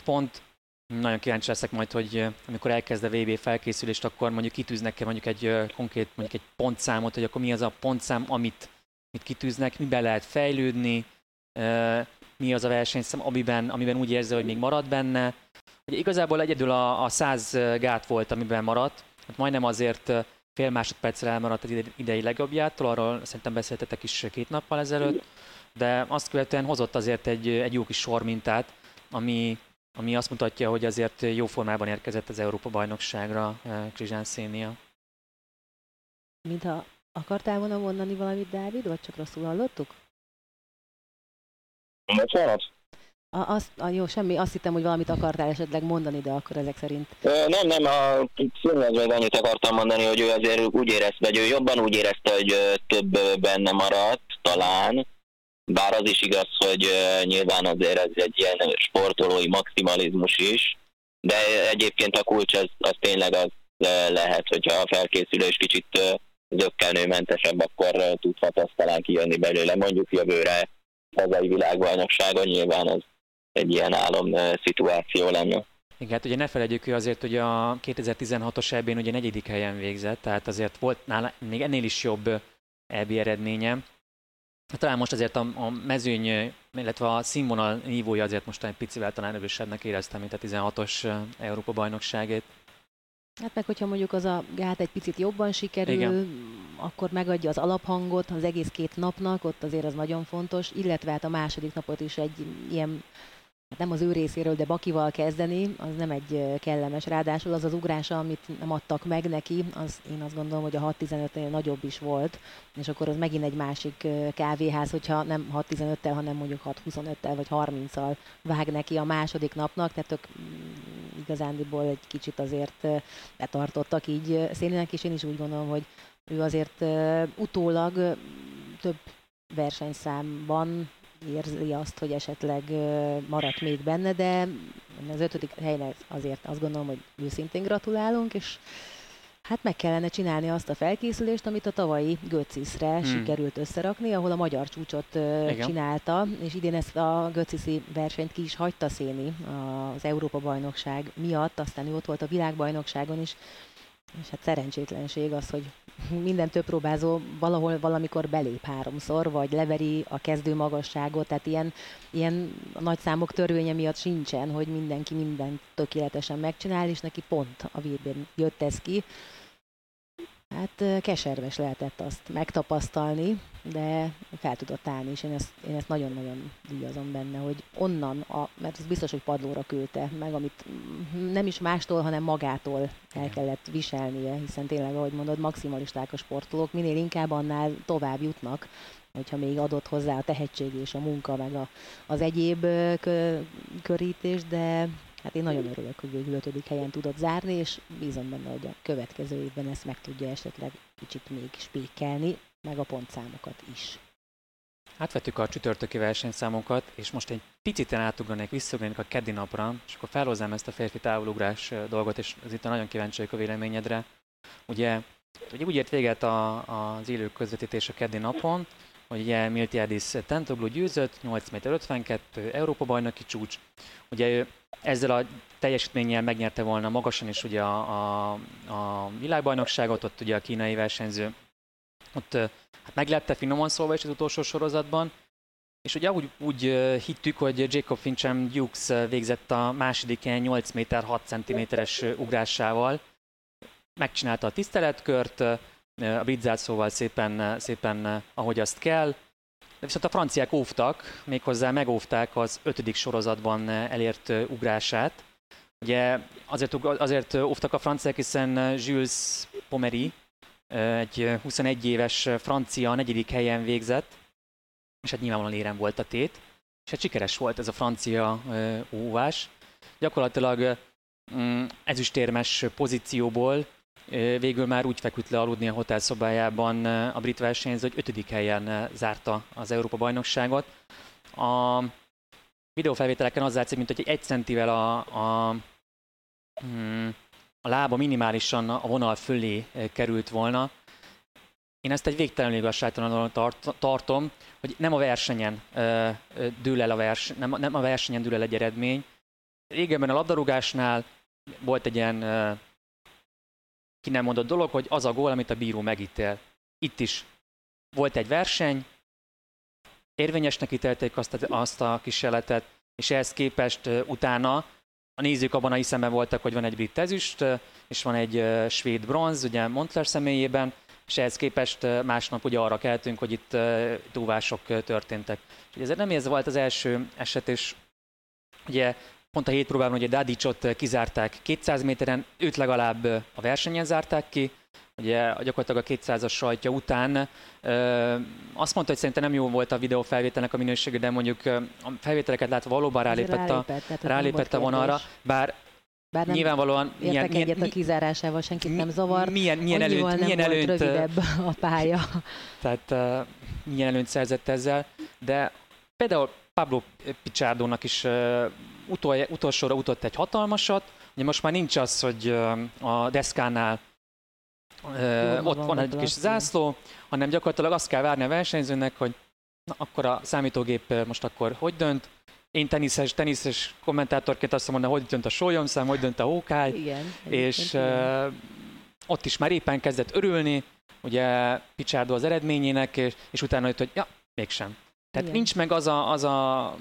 [0.04, 0.42] pont.
[0.86, 5.72] Nagyon kíváncsi leszek majd, hogy amikor elkezd a VB felkészülést, akkor mondjuk kitűznek-e mondjuk egy
[5.74, 8.68] konkrét mondjuk egy pontszámot, hogy akkor mi az a pontszám, amit,
[9.10, 11.04] amit kitűznek, miben lehet fejlődni,
[12.36, 15.34] mi az a versenyszám, amiben, amiben úgy érzi, hogy még marad benne.
[15.86, 20.12] Ugye igazából egyedül a, a 100 gát volt, amiben maradt, hát majdnem azért
[20.52, 25.24] fél másodperccel elmaradt az idei legjobbjától, arról szerintem beszéltetek is két nappal ezelőtt,
[25.74, 28.72] de azt követően hozott azért egy, egy jó kis sormintát,
[29.10, 29.58] ami,
[29.98, 33.60] ami azt mutatja, hogy azért jó formában érkezett az Európa-bajnokságra
[33.94, 34.76] Krizsán Szénia.
[36.48, 39.94] Mintha akartál volna mondani valamit, Dávid, vagy csak rosszul hallottuk?
[42.14, 42.62] Bocsánat?
[43.30, 46.76] A, azt, a, jó, semmi, azt hittem, hogy valamit akartál esetleg mondani, de akkor ezek
[46.76, 47.08] szerint...
[47.22, 48.28] Nem, nem, a
[48.90, 52.54] még annyit akartam mondani, hogy ő azért úgy érezte, vagy ő jobban úgy érezte, hogy
[52.86, 55.06] több benne maradt, talán,
[55.72, 56.88] bár az is igaz, hogy
[57.22, 60.76] nyilván azért ez egy ilyen sportolói maximalizmus is,
[61.20, 61.36] de
[61.70, 63.48] egyébként a kulcs az, az tényleg az
[64.08, 70.68] lehet, hogyha a felkészülés kicsit zöggenőmentesebb, akkor tudhat azt talán kijönni belőle, mondjuk jövőre
[71.16, 73.02] hazai világbajnokságon nyilván az
[73.52, 75.64] egy ilyen álom szituáció lenne.
[75.98, 80.20] Igen, hát ugye ne felejtjük, hogy azért hogy a 2016-os eb ugye negyedik helyen végzett,
[80.20, 82.40] tehát azért volt nála még ennél is jobb
[82.86, 83.78] EB eredménye.
[84.72, 89.12] Hát talán most azért a, a mezőny, illetve a színvonal nívója azért most egy picivel
[89.12, 92.42] talán erősebbnek éreztem, mint a 16-os Európa bajnokságét.
[93.42, 97.58] Hát meg hogyha mondjuk az a gát egy picit jobban sikerül, Igen akkor megadja az
[97.58, 102.00] alaphangot az egész két napnak, ott azért az nagyon fontos, illetve hát a második napot
[102.00, 103.02] is egy ilyen
[103.70, 107.06] hát nem az ő részéről, de Bakival kezdeni, az nem egy kellemes.
[107.06, 110.94] Ráadásul az az ugrása, amit nem adtak meg neki, az én azt gondolom, hogy a
[111.00, 112.38] 6-15-nél nagyobb is volt,
[112.76, 118.16] és akkor az megint egy másik kávéház, hogyha nem 6-15-tel, hanem mondjuk 6-25-tel vagy 30-al
[118.42, 120.28] vág neki a második napnak, tehát tök
[121.26, 122.86] igazándiból egy kicsit azért
[123.36, 125.84] betartottak így szélének, és én is úgy gondolom, hogy
[126.30, 126.84] ő azért
[127.36, 128.16] utólag
[128.80, 128.96] több
[129.54, 130.90] versenyszámban
[131.28, 132.62] érzi azt, hogy esetleg
[133.28, 134.48] maradt még benne, de
[135.12, 138.58] az ötödik helyen azért azt gondolom, hogy őszintén gratulálunk, és
[139.48, 143.04] Hát meg kellene csinálni azt a felkészülést, amit a tavalyi Göciszre hmm.
[143.04, 145.60] sikerült összerakni, ahol a magyar csúcsot Igen.
[145.60, 149.36] csinálta, és idén ezt a Göciszi versenyt ki is hagyta széni
[149.94, 153.36] az Európa-bajnokság miatt, aztán ő ott volt a világbajnokságon is,
[154.22, 155.64] és hát szerencsétlenség az, hogy
[156.22, 161.72] minden több próbázó valahol valamikor belép háromszor, vagy leveri a kezdő magasságot, tehát ilyen,
[162.10, 167.80] ilyen nagy számok törvénye miatt sincsen, hogy mindenki mindent tökéletesen megcsinál, és neki pont a
[167.80, 169.04] vb jött ez ki.
[170.54, 176.50] Hát keserves lehetett azt megtapasztalni, de fel tudott állni, és én ezt, én ezt nagyon-nagyon
[176.68, 180.64] díjazom benne, hogy onnan, a, mert az biztos, hogy padlóra küldte meg, amit
[181.32, 186.72] nem is mástól, hanem magától el kellett viselnie, hiszen tényleg, ahogy mondod, maximalisták a sportolók,
[186.72, 188.68] minél inkább annál tovább jutnak,
[189.12, 191.68] hogyha még adott hozzá a tehetség és a munka, meg a,
[192.06, 192.66] az egyéb
[193.82, 194.88] körítés, de
[195.26, 198.74] Hát én nagyon örülök, hogy végül ötödik helyen tudott zárni, és bízom benne, hogy a
[198.82, 203.98] következő évben ezt meg tudja esetleg kicsit még spékelni, meg a pontszámokat is.
[204.96, 210.08] Átvettük a csütörtöki versenyszámokat, és most egy picit átugranék, visszaugranék a keddi napra, és akkor
[210.08, 214.04] felhoznám ezt a férfi távolugrás dolgot, és ez itt nagyon kíváncsi vagyok a véleményedre.
[214.66, 215.00] Ugye,
[215.52, 218.66] ugye úgy ért véget a, az élő közvetítés a keddi napon,
[219.08, 223.58] hogy ugye Miltiadis Tentoglu győzött, 8 méter 52, Európa bajnoki csúcs.
[224.10, 224.46] Ugye ő
[224.82, 225.26] ezzel a
[225.58, 228.38] teljesítménnyel megnyerte volna magasan is ugye a, a,
[228.68, 231.34] a világbajnokságot, ott ugye a kínai versenyző
[232.16, 232.32] ott
[232.82, 235.12] hát meglette finoman szólva is az utolsó sorozatban,
[235.82, 236.60] és ugye úgy, úgy
[237.04, 243.00] hittük, hogy Jacob Fincham Dukes végzett a második 8 méter 6 cm-es ugrásával,
[243.94, 245.44] megcsinálta a tiszteletkört,
[246.02, 249.14] a brit szóval szépen, szépen, ahogy azt kell,
[249.58, 255.24] de viszont a franciák óvtak, méghozzá megóvták az ötödik sorozatban elért ugrását.
[255.80, 260.12] Ugye azért, azért óvtak a franciák, hiszen Jules Pomeri,
[260.68, 264.14] egy 21 éves francia negyedik helyen végzett,
[265.00, 266.40] és hát nyilvánvalóan érem volt a tét,
[266.84, 268.42] és hát sikeres volt ez a francia
[268.90, 269.48] óvás.
[269.98, 270.78] Gyakorlatilag
[271.34, 273.66] mm, ezüstérmes pozícióból
[274.08, 279.44] végül már úgy feküdt le aludni a hotelszobájában a brit versenyző, hogy ötödik helyen zárta
[279.54, 280.66] az Európa-bajnokságot.
[281.36, 281.82] A
[282.72, 285.56] videófelvételeken az látszik, mint hogy egy centivel a, a,
[286.60, 287.14] hmm,
[287.60, 290.70] a lába minimálisan a vonal fölé került volna.
[291.80, 295.62] Én ezt egy végtelenül igazságtalanul tart, tartom, hogy nem a versenyen
[296.62, 299.04] dől el a vers, nem, nem a versenyen dől el egy eredmény.
[299.66, 301.04] Régebben a labdarúgásnál
[301.60, 302.22] volt egy ilyen
[304.06, 306.38] ki nem mondott dolog, hogy az a gól, amit a bíró megítél.
[306.78, 307.24] Itt is
[307.96, 308.84] volt egy verseny,
[310.14, 312.64] érvényesnek ítélték azt a, azt a kísérletet,
[312.94, 314.56] és ehhez képest utána
[315.14, 317.44] a nézők abban a hiszemben voltak, hogy van egy brit ezüst,
[317.88, 320.72] és van egy svéd bronz, ugye Montler személyében,
[321.06, 323.56] és ehhez képest másnap ugye arra keltünk, hogy itt
[324.12, 325.38] túlvások történtek.
[325.74, 327.74] És ez nem ez volt az első eset, és
[328.68, 328.94] ugye
[329.36, 334.50] Pont a hét próbában ugye Dadicsot kizárták 200 méteren, őt legalább a versenyen zárták ki,
[334.96, 337.28] ugye gyakorlatilag a 200-as sajtja után
[337.60, 338.14] ö,
[338.52, 341.46] azt mondta, hogy szerintem nem jó volt a videó felvételnek a minősége, de mondjuk
[341.82, 343.64] a felvételeket látva valóban rálépett, a,
[344.02, 345.54] rálépett a vonalra, bár
[346.10, 349.28] bár nem Nyilvánvalóan milyen, milyen, egyet a kizárásával, senkit nem zavar.
[349.28, 352.00] Milyen, milyen előnyt, nem milyen előnyt, rövidebb a pálya.
[352.62, 353.26] Tehát uh,
[353.74, 354.86] milyen előnyt szerzett ezzel,
[355.18, 355.52] de
[355.96, 356.82] például Pablo
[357.22, 358.50] Picsardónak is uh,
[358.86, 360.82] utol, utolsóra utott egy hatalmasat,
[361.14, 362.28] ugye most már nincs az, hogy
[362.80, 363.80] a deszkánál
[364.82, 366.76] Jó, ott van egy kis zászló,
[367.08, 369.14] hanem gyakorlatilag azt kell várni a versenyzőnek, hogy
[369.64, 372.08] na, akkor a számítógép most akkor hogy dönt,
[372.50, 377.14] én teniszes, teniszes kommentátorként azt mondom, hogy dönt a sólyomszám, hogy dönt a hókály, igen,
[377.28, 378.32] és uh,
[379.06, 380.62] ott is már éppen kezdett örülni,
[381.00, 384.76] ugye Picsárdó az eredményének, és, és utána jött, hogy ja, mégsem.
[385.10, 385.32] Tehát igen.
[385.32, 386.76] nincs meg az a, az a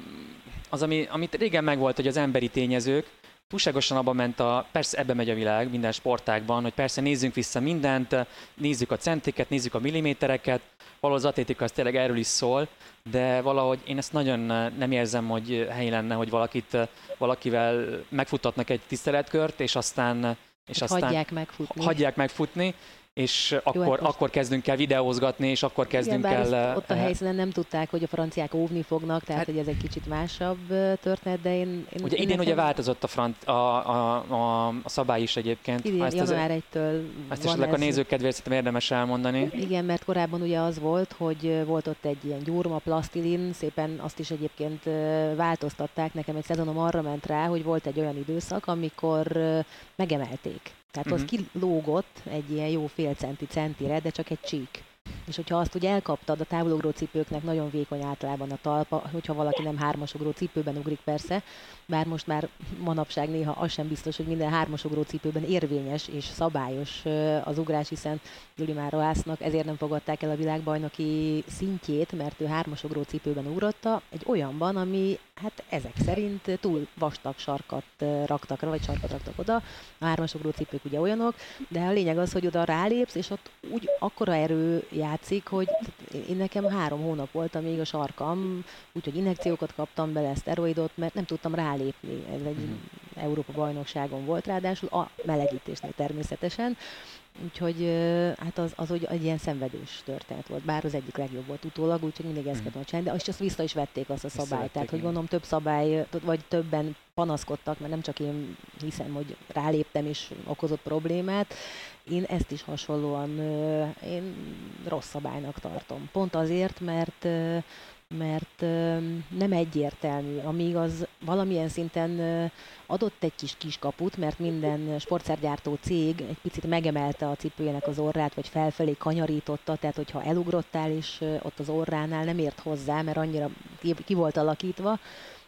[0.69, 3.07] az, ami, amit régen megvolt, hogy az emberi tényezők,
[3.47, 7.59] túlságosan abban ment a, persze ebbe megy a világ minden sportákban, hogy persze nézzünk vissza
[7.59, 8.15] mindent,
[8.53, 10.61] nézzük a centiket, nézzük a millimétereket,
[10.99, 12.67] valahol az atlétika az tényleg erről is szól,
[13.11, 14.39] de valahogy én ezt nagyon
[14.77, 16.77] nem érzem, hogy helyi lenne, hogy valakit,
[17.17, 21.83] valakivel megfutatnak egy tiszteletkört, és aztán és aztán hagyják megfutni.
[21.83, 22.75] Hagyják megfutni,
[23.15, 24.13] és Jó, akkor, hát most...
[24.13, 26.75] akkor kezdünk el videózgatni, és akkor kezdünk Igen, el...
[26.75, 29.77] ott a helyszínen nem tudták, hogy a franciák óvni fognak, tehát hát, hogy ez egy
[29.77, 30.67] kicsit másabb
[31.01, 31.67] történet, de én...
[31.67, 32.39] én ugye én idén nekem...
[32.39, 35.85] ugye változott a, frant, a, a, a, a szabály is egyébként.
[35.85, 39.49] Idén, ezt január 1-től Ezt is ezek a nézők kedvéért szerintem érdemes elmondani.
[39.53, 44.19] Igen, mert korábban ugye az volt, hogy volt ott egy ilyen gyurma, plastilin, szépen azt
[44.19, 44.83] is egyébként
[45.35, 46.13] változtatták.
[46.13, 49.37] Nekem egy szezonom arra ment rá, hogy volt egy olyan időszak, amikor
[49.95, 51.23] megemelték tehát uh-huh.
[51.23, 51.47] az mhm.
[51.59, 54.83] kilógott egy ilyen jó fél centi centire, de csak egy csík.
[55.27, 59.61] És hogyha azt ugye elkaptad, a távolugró cipőknek nagyon vékony általában a talpa, hogyha valaki
[59.61, 61.43] nem hármasugró cipőben ugrik persze,
[61.85, 67.05] bár most már manapság néha az sem biztos, hogy minden hármasugró cipőben érvényes és szabályos
[67.43, 68.21] az ugrás, hiszen
[68.55, 74.23] Gyuri Mároásznak ezért nem fogadták el a világbajnoki szintjét, mert ő hármasugró cipőben ugrotta, egy
[74.25, 77.83] olyanban, ami hát ezek szerint túl vastag sarkat
[78.25, 79.55] raktak vagy sarkat raktak oda.
[79.99, 81.35] A hármasugró cipők ugye olyanok,
[81.67, 85.69] de a lényeg az, hogy oda rálépsz, és ott úgy akkora erő játszik, hogy
[86.29, 91.25] én nekem három hónap volt, amíg a sarkam, úgyhogy injekciókat kaptam bele, szteroidot, mert nem
[91.25, 92.23] tudtam rálépni.
[92.33, 92.73] Ez egy mm.
[93.15, 96.77] Európa bajnokságon volt ráadásul, a melegítésnél természetesen.
[97.43, 97.91] Úgyhogy
[98.37, 102.03] hát az, az hogy egy ilyen szenvedős történet volt, bár az egyik legjobb volt utólag,
[102.03, 102.81] úgyhogy mindig ezt mm.
[102.85, 106.39] csinálni, de azt vissza is vették azt a szabályt, tehát hogy gondolom több szabály, vagy
[106.47, 111.53] többen panaszkodtak, mert nem csak én hiszem, hogy ráléptem és okozott problémát,
[112.11, 113.39] én ezt is hasonlóan
[114.05, 114.35] én
[114.87, 116.09] rossz szabálynak tartom.
[116.11, 117.27] Pont azért, mert
[118.17, 118.61] mert
[119.29, 122.19] nem egyértelmű, amíg az valamilyen szinten
[122.85, 128.33] adott egy kis kiskaput, mert minden sportszergyártó cég egy picit megemelte a cipőjének az orrát,
[128.33, 133.49] vagy felfelé kanyarította, tehát hogyha elugrottál is ott az orránál nem ért hozzá, mert annyira
[134.05, 134.99] ki volt alakítva,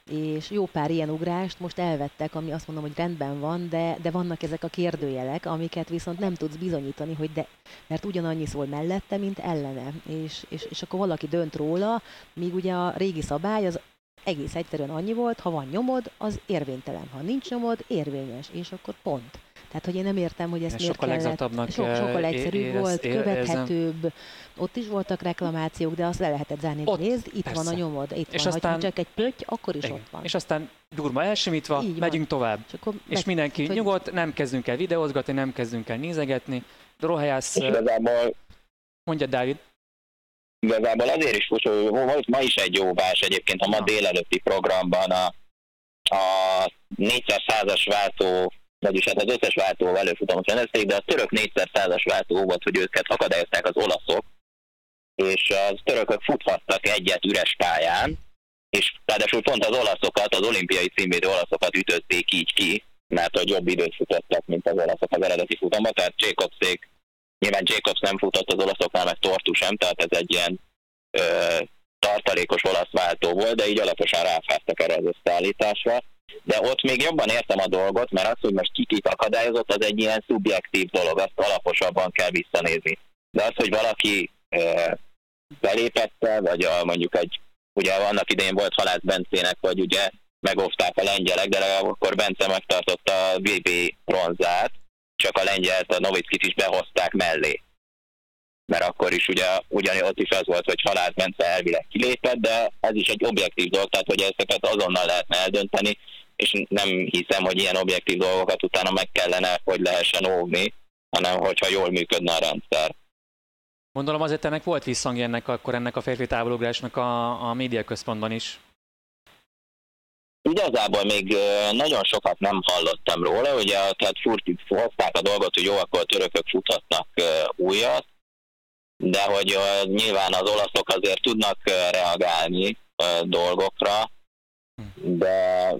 [0.09, 4.11] és jó pár ilyen ugrást most elvettek, ami azt mondom, hogy rendben van, de, de
[4.11, 7.47] vannak ezek a kérdőjelek, amiket viszont nem tudsz bizonyítani, hogy de,
[7.87, 12.01] mert ugyanannyi szól mellette, mint ellene, és, és, és akkor valaki dönt róla,
[12.33, 13.79] míg ugye a régi szabály az
[14.23, 18.93] egész egyszerűen annyi volt, ha van nyomod, az érvénytelen, ha nincs nyomod, érvényes, és akkor
[19.03, 19.39] pont.
[19.67, 21.71] Tehát, hogy én nem értem, hogy ezt Ez miért sokkal kellett.
[21.71, 24.13] So, sokkal egyszerűbb érez, volt, követhetőbb.
[24.57, 26.81] Ott is voltak reklamációk, de azt le lehetett zárni.
[26.85, 27.63] Ott, Nézd, itt persze.
[27.63, 28.53] van a nyomod, itt és van.
[28.53, 29.95] Aztán, ha csak egy pötty, akkor is igen.
[29.95, 30.23] ott van.
[30.23, 32.39] És aztán durma elsimítva, Így megyünk van.
[32.39, 32.59] tovább.
[32.67, 33.75] És, akkor és mindenki hogy...
[33.75, 36.63] nyugodt, nem kezdünk el videózgatni, nem kezdünk el nézegetni.
[36.99, 37.55] Rohajász...
[37.55, 38.33] igazából...
[39.03, 39.57] Mondja, Dávid.
[40.59, 45.11] Igazából azért is hogy volt ma is egy jó vás egyébként a ma délelőtti programban
[45.11, 45.25] a,
[46.09, 52.43] a 400-as váltó vagyis hát az összes váltóval előfutamot rendezték, de a török 400-as váltó
[52.43, 54.25] volt, hogy őket akadályozták az olaszok,
[55.15, 58.17] és az törökök futhattak egyet üres pályán,
[58.69, 63.67] és ráadásul pont az olaszokat, az olimpiai címvédő olaszokat ütötték így ki, mert hogy jobb
[63.67, 66.89] időt futottak, mint az olaszok az eredeti futamban, tehát Jacobszék,
[67.39, 70.59] nyilván Jacobs nem futott az olaszoknál, meg Tortu sem, tehát ez egy ilyen
[71.11, 71.23] ö,
[71.99, 76.03] tartalékos olasz váltó volt, de így alaposan ráfáztak erre az összeállításra
[76.43, 79.99] de ott még jobban értem a dolgot, mert az, hogy most kikit akadályozott, az egy
[79.99, 82.97] ilyen szubjektív dolog, azt alaposabban kell visszanézni.
[83.31, 84.97] De az, hogy valaki e,
[85.59, 87.39] belépette, vagy a, mondjuk egy,
[87.73, 90.09] ugye vannak idején volt halász Bencének, vagy ugye
[90.39, 93.69] megóvták a lengyelek, de legalább akkor Bence megtartotta a VB
[94.05, 94.71] bronzát,
[95.15, 97.61] csak a lengyelt, a Novickit is behozták mellé.
[98.71, 102.71] Mert akkor is ugye ugyanúgy ott is az volt, hogy Halász Bence elvileg kilépett, de
[102.79, 105.97] ez is egy objektív dolog, tehát hogy ezeket azonnal lehetne eldönteni,
[106.35, 110.73] és nem hiszem, hogy ilyen objektív dolgokat utána meg kellene, hogy lehessen óvni,
[111.09, 112.95] hanem hogyha jól működne a rendszer.
[113.91, 118.31] Gondolom azért ennek volt visszhangja ennek, akkor ennek a férfi távolugrásnak a, a média központban
[118.31, 118.59] is.
[120.41, 121.37] Igazából még
[121.71, 126.03] nagyon sokat nem hallottam róla, ugye tehát furtik hozták a dolgot, hogy jó, akkor a
[126.03, 127.07] törökök futhatnak
[127.55, 128.05] újat,
[128.97, 131.57] de hogy nyilván az olaszok azért tudnak
[131.91, 132.77] reagálni
[133.23, 134.11] dolgokra,
[134.95, 135.75] de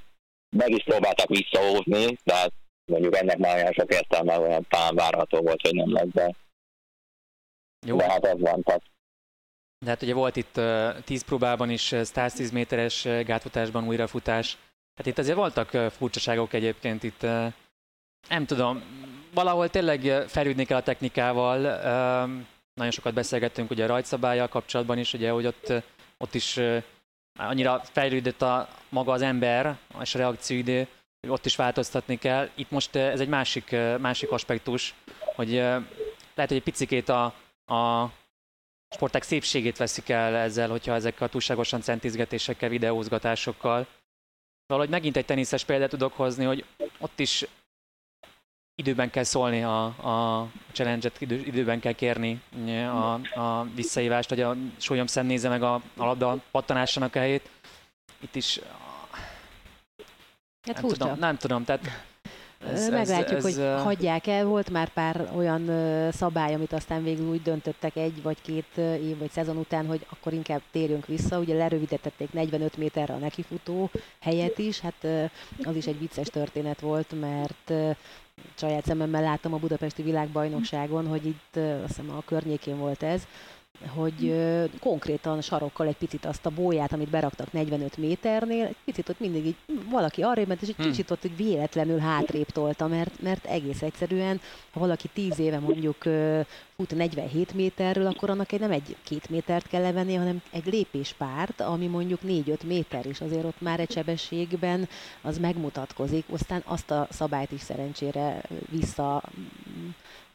[0.50, 2.52] meg is próbáltak visszaóvni, de hát
[2.92, 6.36] mondjuk ennek már olyan sok értelme olyan talán várható volt, hogy nem lesz, de,
[7.86, 7.98] Jó.
[7.98, 8.64] de hát az van.
[8.64, 8.82] Tehát.
[9.86, 14.58] De hát ugye volt itt uh, 10 próbában is 110 méteres gátfutásban újrafutás.
[14.96, 17.22] Hát itt azért voltak furcsaságok egyébként itt.
[18.30, 18.84] Nem tudom,
[19.34, 21.66] valahol tényleg felüdni kell a technikával.
[22.78, 25.74] Nagyon sokat beszélgettünk ugye a rajtszabálya kapcsolatban is, ugye, hogy ott,
[26.18, 26.60] ott is
[27.40, 30.88] annyira fejlődött a maga az ember és a reakcióidő,
[31.28, 32.50] ott is változtatni kell.
[32.56, 34.96] Itt most ez egy másik, másik aspektus,
[35.36, 35.88] hogy lehet,
[36.36, 37.24] hogy egy picikét a,
[37.74, 38.12] a
[38.90, 43.88] sporták szépségét veszik el ezzel, hogyha ezek a túlságosan centizgetésekkel, videózgatásokkal.
[44.66, 46.66] Valahogy megint egy teniszes példát tudok hozni, hogy
[46.98, 47.46] ott is
[48.80, 52.42] időben kell szólni a, a challenge-et, idő, időben kell kérni
[52.86, 57.50] a, a visszaívást, hogy a súlyom szem nézze meg a, a labda pattanásának a helyét.
[58.20, 58.60] Itt is
[60.68, 62.06] Hát nem, tudom, nem tudom, tehát
[62.72, 64.46] ez, Meglátjuk, ez, ez, hogy hagyják el.
[64.46, 65.72] Volt már pár olyan
[66.12, 70.34] szabály, amit aztán végül úgy döntöttek egy vagy két év vagy szezon után, hogy akkor
[70.34, 71.40] inkább térjünk vissza.
[71.40, 74.80] Ugye lerövidítették 45 méterre a nekifutó helyet is.
[74.80, 75.08] Hát
[75.64, 77.74] az is egy vicces történet volt, mert
[78.56, 83.28] saját szememmel láttam a budapesti világbajnokságon, hogy itt azt hiszem a környékén volt ez,
[83.86, 84.36] hogy
[84.80, 89.46] konkrétan sarokkal egy picit azt a bóját, amit beraktak 45 méternél, egy picit ott mindig
[89.46, 89.56] így
[89.90, 90.90] valaki arrébb ment, és egy hmm.
[90.90, 95.98] kicsit ott hogy véletlenül hátrébb tolta, mert, mert egész egyszerűen, ha valaki 10 éve mondjuk
[96.76, 101.62] fut 47 méterről, akkor annak egy nem egy két métert kell levenni, hanem egy lépéspárt,
[101.62, 104.90] ami mondjuk 4-5 méter is, azért ott már egy sebességben
[105.22, 106.26] az megmutatkozik.
[106.30, 109.24] Aztán azt a szabályt is szerencsére vissza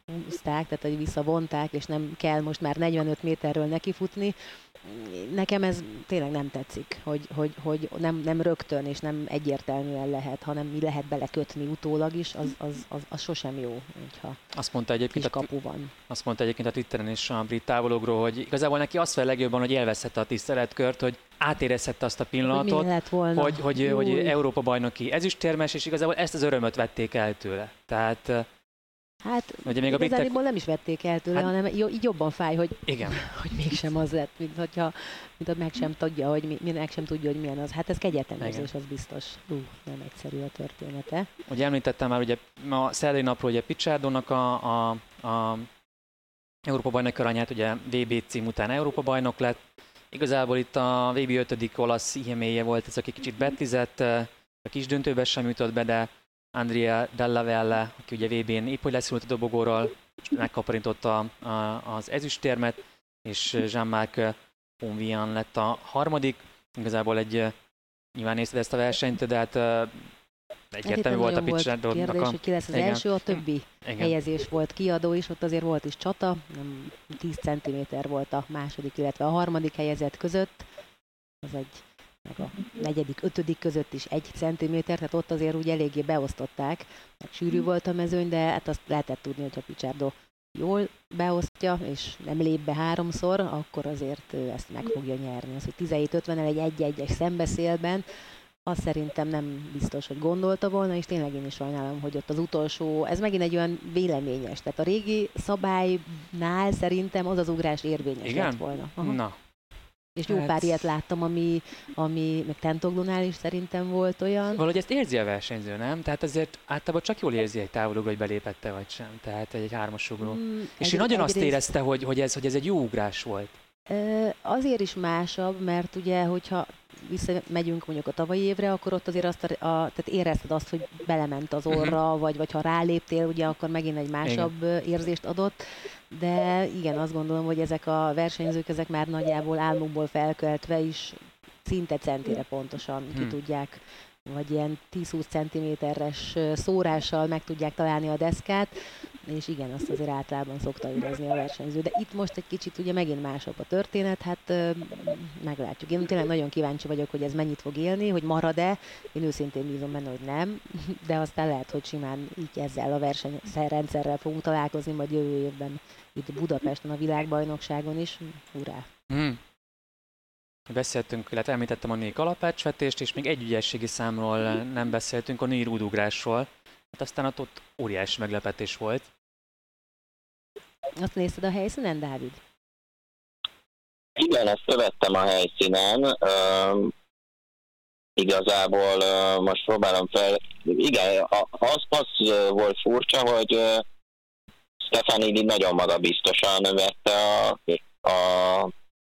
[0.07, 4.35] húzták, tehát hogy visszavonták, és nem kell most már 45 méterről nekifutni.
[5.35, 10.43] Nekem ez tényleg nem tetszik, hogy, hogy, hogy nem, nem rögtön és nem egyértelműen lehet,
[10.43, 14.93] hanem mi lehet belekötni utólag is, az, az, az, az sosem jó, hogyha azt mondta
[14.93, 15.91] egyébként kis kapu van.
[16.07, 19.61] Azt mondta egyébként a Twitteren is a brit távologról, hogy igazából neki azt fel legjobban,
[19.61, 23.43] hogy élvezhette a tiszteletkört, hogy átérezhette azt a pillanatot, hogy, volna.
[23.43, 27.73] hogy, hogy, hogy Európa bajnoki ezüstérmes, és igazából ezt az örömöt vették el tőle.
[27.87, 28.47] Tehát
[29.23, 30.33] Hát Ugye még a britek...
[30.33, 33.11] nem is vették el tőle, hát, hanem így jobban fáj, hogy, igen.
[33.43, 34.93] hogy mégsem az lett, mint hogyha
[35.37, 37.71] mint meg sem tudja, hogy mi, meg sem tudja, hogy milyen az.
[37.71, 39.25] Hát ez kegyetlen érzés, az biztos.
[39.49, 39.55] Ú,
[39.85, 41.27] nem egyszerű a története.
[41.49, 42.37] Ugye említettem már, ugye
[42.71, 44.91] a szerdai napról ugye Picsárdónak a, a,
[45.29, 45.59] a
[46.67, 49.59] Európa bajnok aranyát, ugye VB cím után Európa bajnok lett.
[50.09, 51.71] Igazából itt a VB 5.
[51.77, 54.01] olasz ihméje volt ez, aki kicsit betizett,
[54.63, 56.09] a kis döntőbe sem jutott be, de
[56.55, 61.19] Andrea Della Velle, aki ugye VB-n épp hogy leszült a dobogóról, és megkaparintotta
[61.85, 62.85] az ezüstérmet,
[63.23, 64.35] és Jean-Marc
[64.77, 66.37] Ponvian lett a harmadik.
[66.79, 67.53] Igazából egy,
[68.13, 69.89] nyilván nézted ezt a versenyt, de hát
[70.71, 72.27] egyértelmű volt a pitch kérdés, a...
[72.27, 72.89] hogy ki lesz az Igen.
[72.89, 73.99] első, a többi Igen.
[73.99, 78.99] helyezés volt kiadó is, ott azért volt is csata, nem 10 cm volt a második,
[78.99, 80.65] illetve a harmadik helyezett között.
[81.47, 81.83] Az egy
[82.23, 82.51] meg a
[82.83, 86.87] negyedik, ötödik között is egy centiméter, tehát ott azért úgy eléggé beosztották.
[87.31, 87.65] Sűrű mm.
[87.65, 90.13] volt a mezőny, de hát azt lehetett tudni, hogy a Picsárdó
[90.59, 95.57] jól beosztja, és nem lép be háromszor, akkor azért ő ezt meg fogja nyerni.
[95.57, 98.05] Az, hogy 17-50-el egy 1-1-es szembeszélben,
[98.65, 102.39] az szerintem nem biztos, hogy gondolta volna, és tényleg én is sajnálom, hogy ott az
[102.39, 108.29] utolsó, ez megint egy olyan véleményes, tehát a régi szabálynál szerintem az az ugrás érvényes
[108.29, 108.45] Igen?
[108.45, 108.91] lett volna.
[108.95, 109.13] Aha.
[109.13, 109.37] Na,
[110.15, 110.47] és jó hát...
[110.47, 111.63] pár ilyet láttam, ami,
[111.95, 114.57] ami meg Tentoglónál is szerintem volt olyan.
[114.57, 116.03] Valahogy ezt érzi a versenyző, nem?
[116.03, 119.21] Tehát azért általában csak jól érzi egy távolugró, hogy belépette vagy sem.
[119.23, 120.33] Tehát egy, egy hármasugró.
[120.33, 121.47] Mm, és egy, ő nagyon azt részt...
[121.47, 123.49] érezte, hogy, hogy, ez, hogy ez egy jó ugrás volt.
[124.43, 126.67] Azért is másabb, mert ugye, hogyha
[127.09, 130.87] visszamegyünk mondjuk a tavalyi évre, akkor ott azért azt a, a, tehát érezted azt, hogy
[131.07, 131.79] belement az mhm.
[131.79, 132.21] orra, uh-huh.
[132.21, 134.83] vagy, vagy ha ráléptél, ugye akkor megint egy másabb igen.
[134.83, 135.63] érzést adott.
[136.21, 141.15] De igen, azt gondolom, hogy ezek a versenyzők, ezek már nagyjából álmukból felkeltve is
[141.63, 143.29] szinte centire pontosan ki hmm.
[143.29, 143.81] tudják
[144.35, 148.69] vagy ilyen 10-20 cm-es szórással meg tudják találni a deszkát,
[149.25, 151.81] és igen, azt azért általában szokta érezni a versenyző.
[151.81, 154.53] De itt most egy kicsit ugye megint másabb a történet, hát
[155.45, 155.91] meglátjuk.
[155.91, 158.79] Én tényleg nagyon kíváncsi vagyok, hogy ez mennyit fog élni, hogy marad-e.
[159.13, 160.61] Én őszintén bízom benne, hogy nem,
[161.07, 165.81] de aztán lehet, hogy simán így ezzel a versenyrendszerrel fogunk találkozni majd jövő évben
[166.13, 168.19] itt Budapesten a világbajnokságon is.
[168.53, 168.85] Hurrá!
[169.07, 169.39] Hmm.
[170.73, 175.65] Beszéltünk, illetve említettem a négy kalapácsvetést, és még egy ügyességi számról nem beszéltünk, a négy
[175.65, 176.47] rúdugrásról.
[176.93, 179.03] Hát aztán ott, ott óriási meglepetés volt.
[181.01, 182.33] Azt nézted a helyszínen, Dávid?
[184.13, 186.03] Igen, ezt követtem a helyszínen.
[186.05, 186.89] Uh,
[188.15, 190.39] igazából uh, most próbálom fel.
[190.65, 192.07] Igen, az, az
[192.49, 193.83] volt furcsa, hogy
[194.77, 197.61] Stefanidi nagyon magabiztosan vette a,
[198.09, 198.63] a,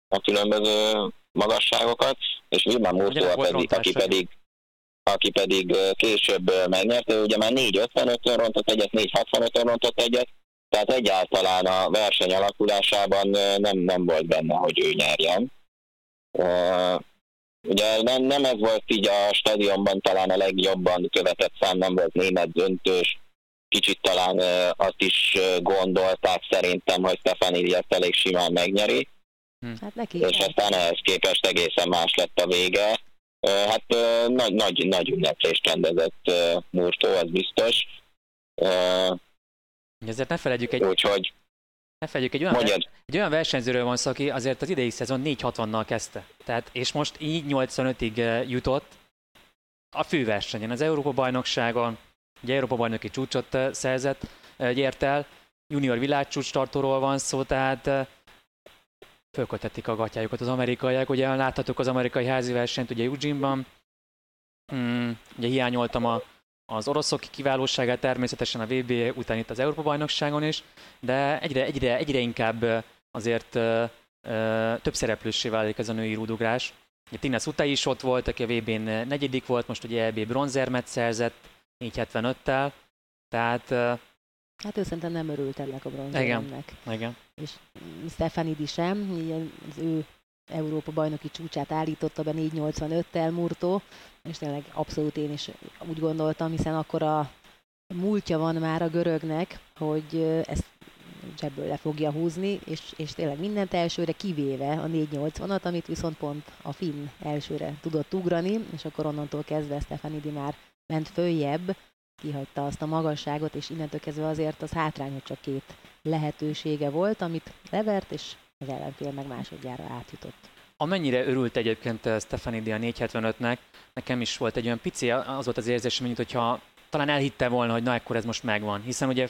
[0.08, 0.92] a különböző
[1.32, 2.16] magasságokat,
[2.48, 4.28] és Wilma Mursua pedig, aki pedig,
[5.04, 10.28] aki pedig később megnyerte, ugye már 4.55-ön rontott egyet, 4.65-ön rontott egyet,
[10.68, 15.52] tehát egyáltalán a verseny alakulásában nem, nem volt benne, hogy ő nyerjen.
[17.68, 22.12] ugye nem, nem ez volt így a stadionban talán a legjobban követett szám, nem volt
[22.12, 23.18] német döntős,
[23.68, 24.38] kicsit talán
[24.76, 29.08] azt is gondolták szerintem, hogy Stefanidi ezt elég simán megnyeri.
[29.60, 29.72] Hm.
[29.80, 33.00] Hát neki és aztán ehhez képest egészen más lett a vége.
[33.46, 33.84] Hát
[34.28, 36.30] nagy, nagy, nagy ünneplést rendezett
[36.70, 37.86] Murtó, az biztos.
[40.06, 40.82] Ezért ne felejtjük egy...
[40.82, 41.32] Úgyhogy...
[41.98, 42.70] Ne felejtjük, egy olyan,
[43.06, 46.26] egy olyan versenyzőről van szó, aki azért az idei szezon 460-nal kezdte.
[46.44, 48.92] Tehát, és most így 85-ig jutott
[49.96, 51.98] a főversenyen, az Európa-bajnokságon,
[52.44, 54.26] Ugye Európa bajnoki csúcsot szerzett,
[54.56, 55.26] gyert el,
[55.66, 58.08] junior világcsúcs tartóról van szó, tehát
[59.34, 61.08] fölkötették a gatyájukat az amerikaiak.
[61.10, 63.66] Ugye láthatók az amerikai házi versenyt ugye Eugene-ban,
[64.74, 66.22] mm, ugye hiányoltam a,
[66.64, 70.62] az oroszok kiválóságát természetesen a VB után itt az Európa-bajnokságon is,
[71.00, 73.84] de egyre, egyre, egyre inkább azért ö,
[74.20, 76.74] ö, több szereplőssé válik ez a női rúdugrás.
[77.10, 80.86] Ugye Tina Sutai is ott volt, aki a VB-n negyedik volt, most ugye EB bronzermet
[80.86, 81.34] szerzett,
[81.84, 82.72] 475-tel,
[83.28, 83.68] tehát...
[84.64, 86.72] Hát ő szerintem nem örült ennek a bronzéremnek.
[86.84, 87.16] Igen, igen.
[87.42, 87.50] És
[88.10, 89.10] Stefanidi sem,
[89.70, 90.04] az ő
[90.50, 93.82] Európa bajnoki csúcsát állította be 485-tel Murtó,
[94.22, 95.50] és tényleg abszolút én is
[95.88, 97.30] úgy gondoltam, hiszen akkor a
[97.94, 100.64] múltja van már a görögnek, hogy ezt
[101.38, 106.50] zsebből le fogja húzni, és, és tényleg mindent elsőre kivéve a 480-at, amit viszont pont
[106.62, 110.54] a Finn elsőre tudott ugrani, és akkor onnantól kezdve Stefanidi már
[110.86, 111.76] ment följebb,
[112.22, 115.62] kihagyta azt a magasságot, és innentől kezdve azért az hátrány, hogy csak két
[116.08, 120.52] lehetősége volt, amit levert, és az ellenfél meg másodjára átjutott.
[120.76, 123.56] Amennyire örült egyébként Stefanidi a 475-nek,
[123.92, 127.72] nekem is volt egy olyan pici, az volt az érzésem, mint hogyha talán elhitte volna,
[127.72, 128.82] hogy na akkor ez most megvan.
[128.82, 129.28] Hiszen ugye,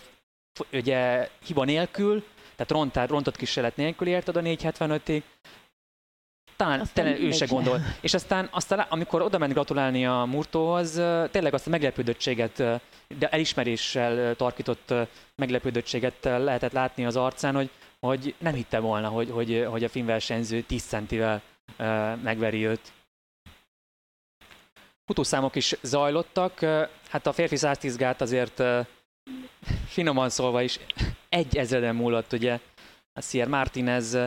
[0.73, 2.25] ugye hiba nélkül,
[2.57, 5.23] tehát rontár, rontott kísérlet nélkül érted a 475-ig,
[6.57, 7.81] talán aztán tényleg ő se gondol.
[8.01, 10.93] És aztán, aztán amikor oda ment gratulálni a Murtóhoz,
[11.31, 12.57] tényleg azt a meglepődöttséget,
[13.19, 14.95] de elismeréssel tarkított
[15.37, 20.61] meglepődöttséget lehetett látni az arcán, hogy, hogy nem hitte volna, hogy, hogy, hogy a filmversenyző
[20.61, 21.43] 10 centivel
[22.23, 22.93] megveri őt.
[25.07, 26.59] Futószámok is zajlottak,
[27.09, 28.63] hát a férfi 110 gát azért
[29.87, 30.79] finoman szólva is
[31.29, 32.59] egy ezreden múlott ugye
[33.13, 34.19] a Sierra Martinez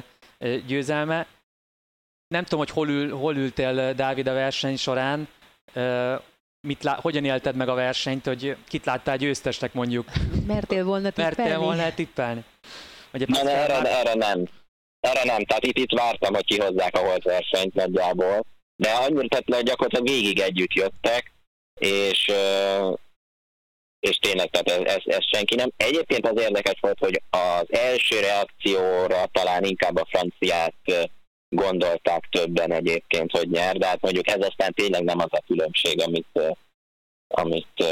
[0.67, 1.28] győzelme
[2.28, 5.28] nem tudom, hogy hol, ül, hol ültél, eh, Dávid, a verseny során.
[5.75, 6.21] Uh,
[6.67, 10.05] mit lá- hogyan élted meg a versenyt, hogy kit láttál győztesnek mondjuk?
[10.47, 11.36] Mertél volna tippelni?
[11.38, 12.43] Mertél volna tippelni?
[13.13, 13.86] Ugye nem, erre, már...
[13.86, 14.47] erre nem.
[14.99, 18.45] Erre nem, tehát itt, itt vártam, hogy kihozzák a holt versenyt nagyjából.
[18.75, 21.32] De annyira, tehát gyakorlatilag végig együtt jöttek,
[21.80, 22.32] és,
[23.99, 25.71] és tényleg, tehát ez, ez, ez senki nem.
[25.78, 30.73] Egyébként az érdekes volt, hogy az első reakcióra talán inkább a franciát
[31.50, 36.02] gondolták többen egyébként, hogy nyer, de hát mondjuk ez aztán tényleg nem az a különbség,
[36.02, 36.39] amit,
[37.28, 37.84] amit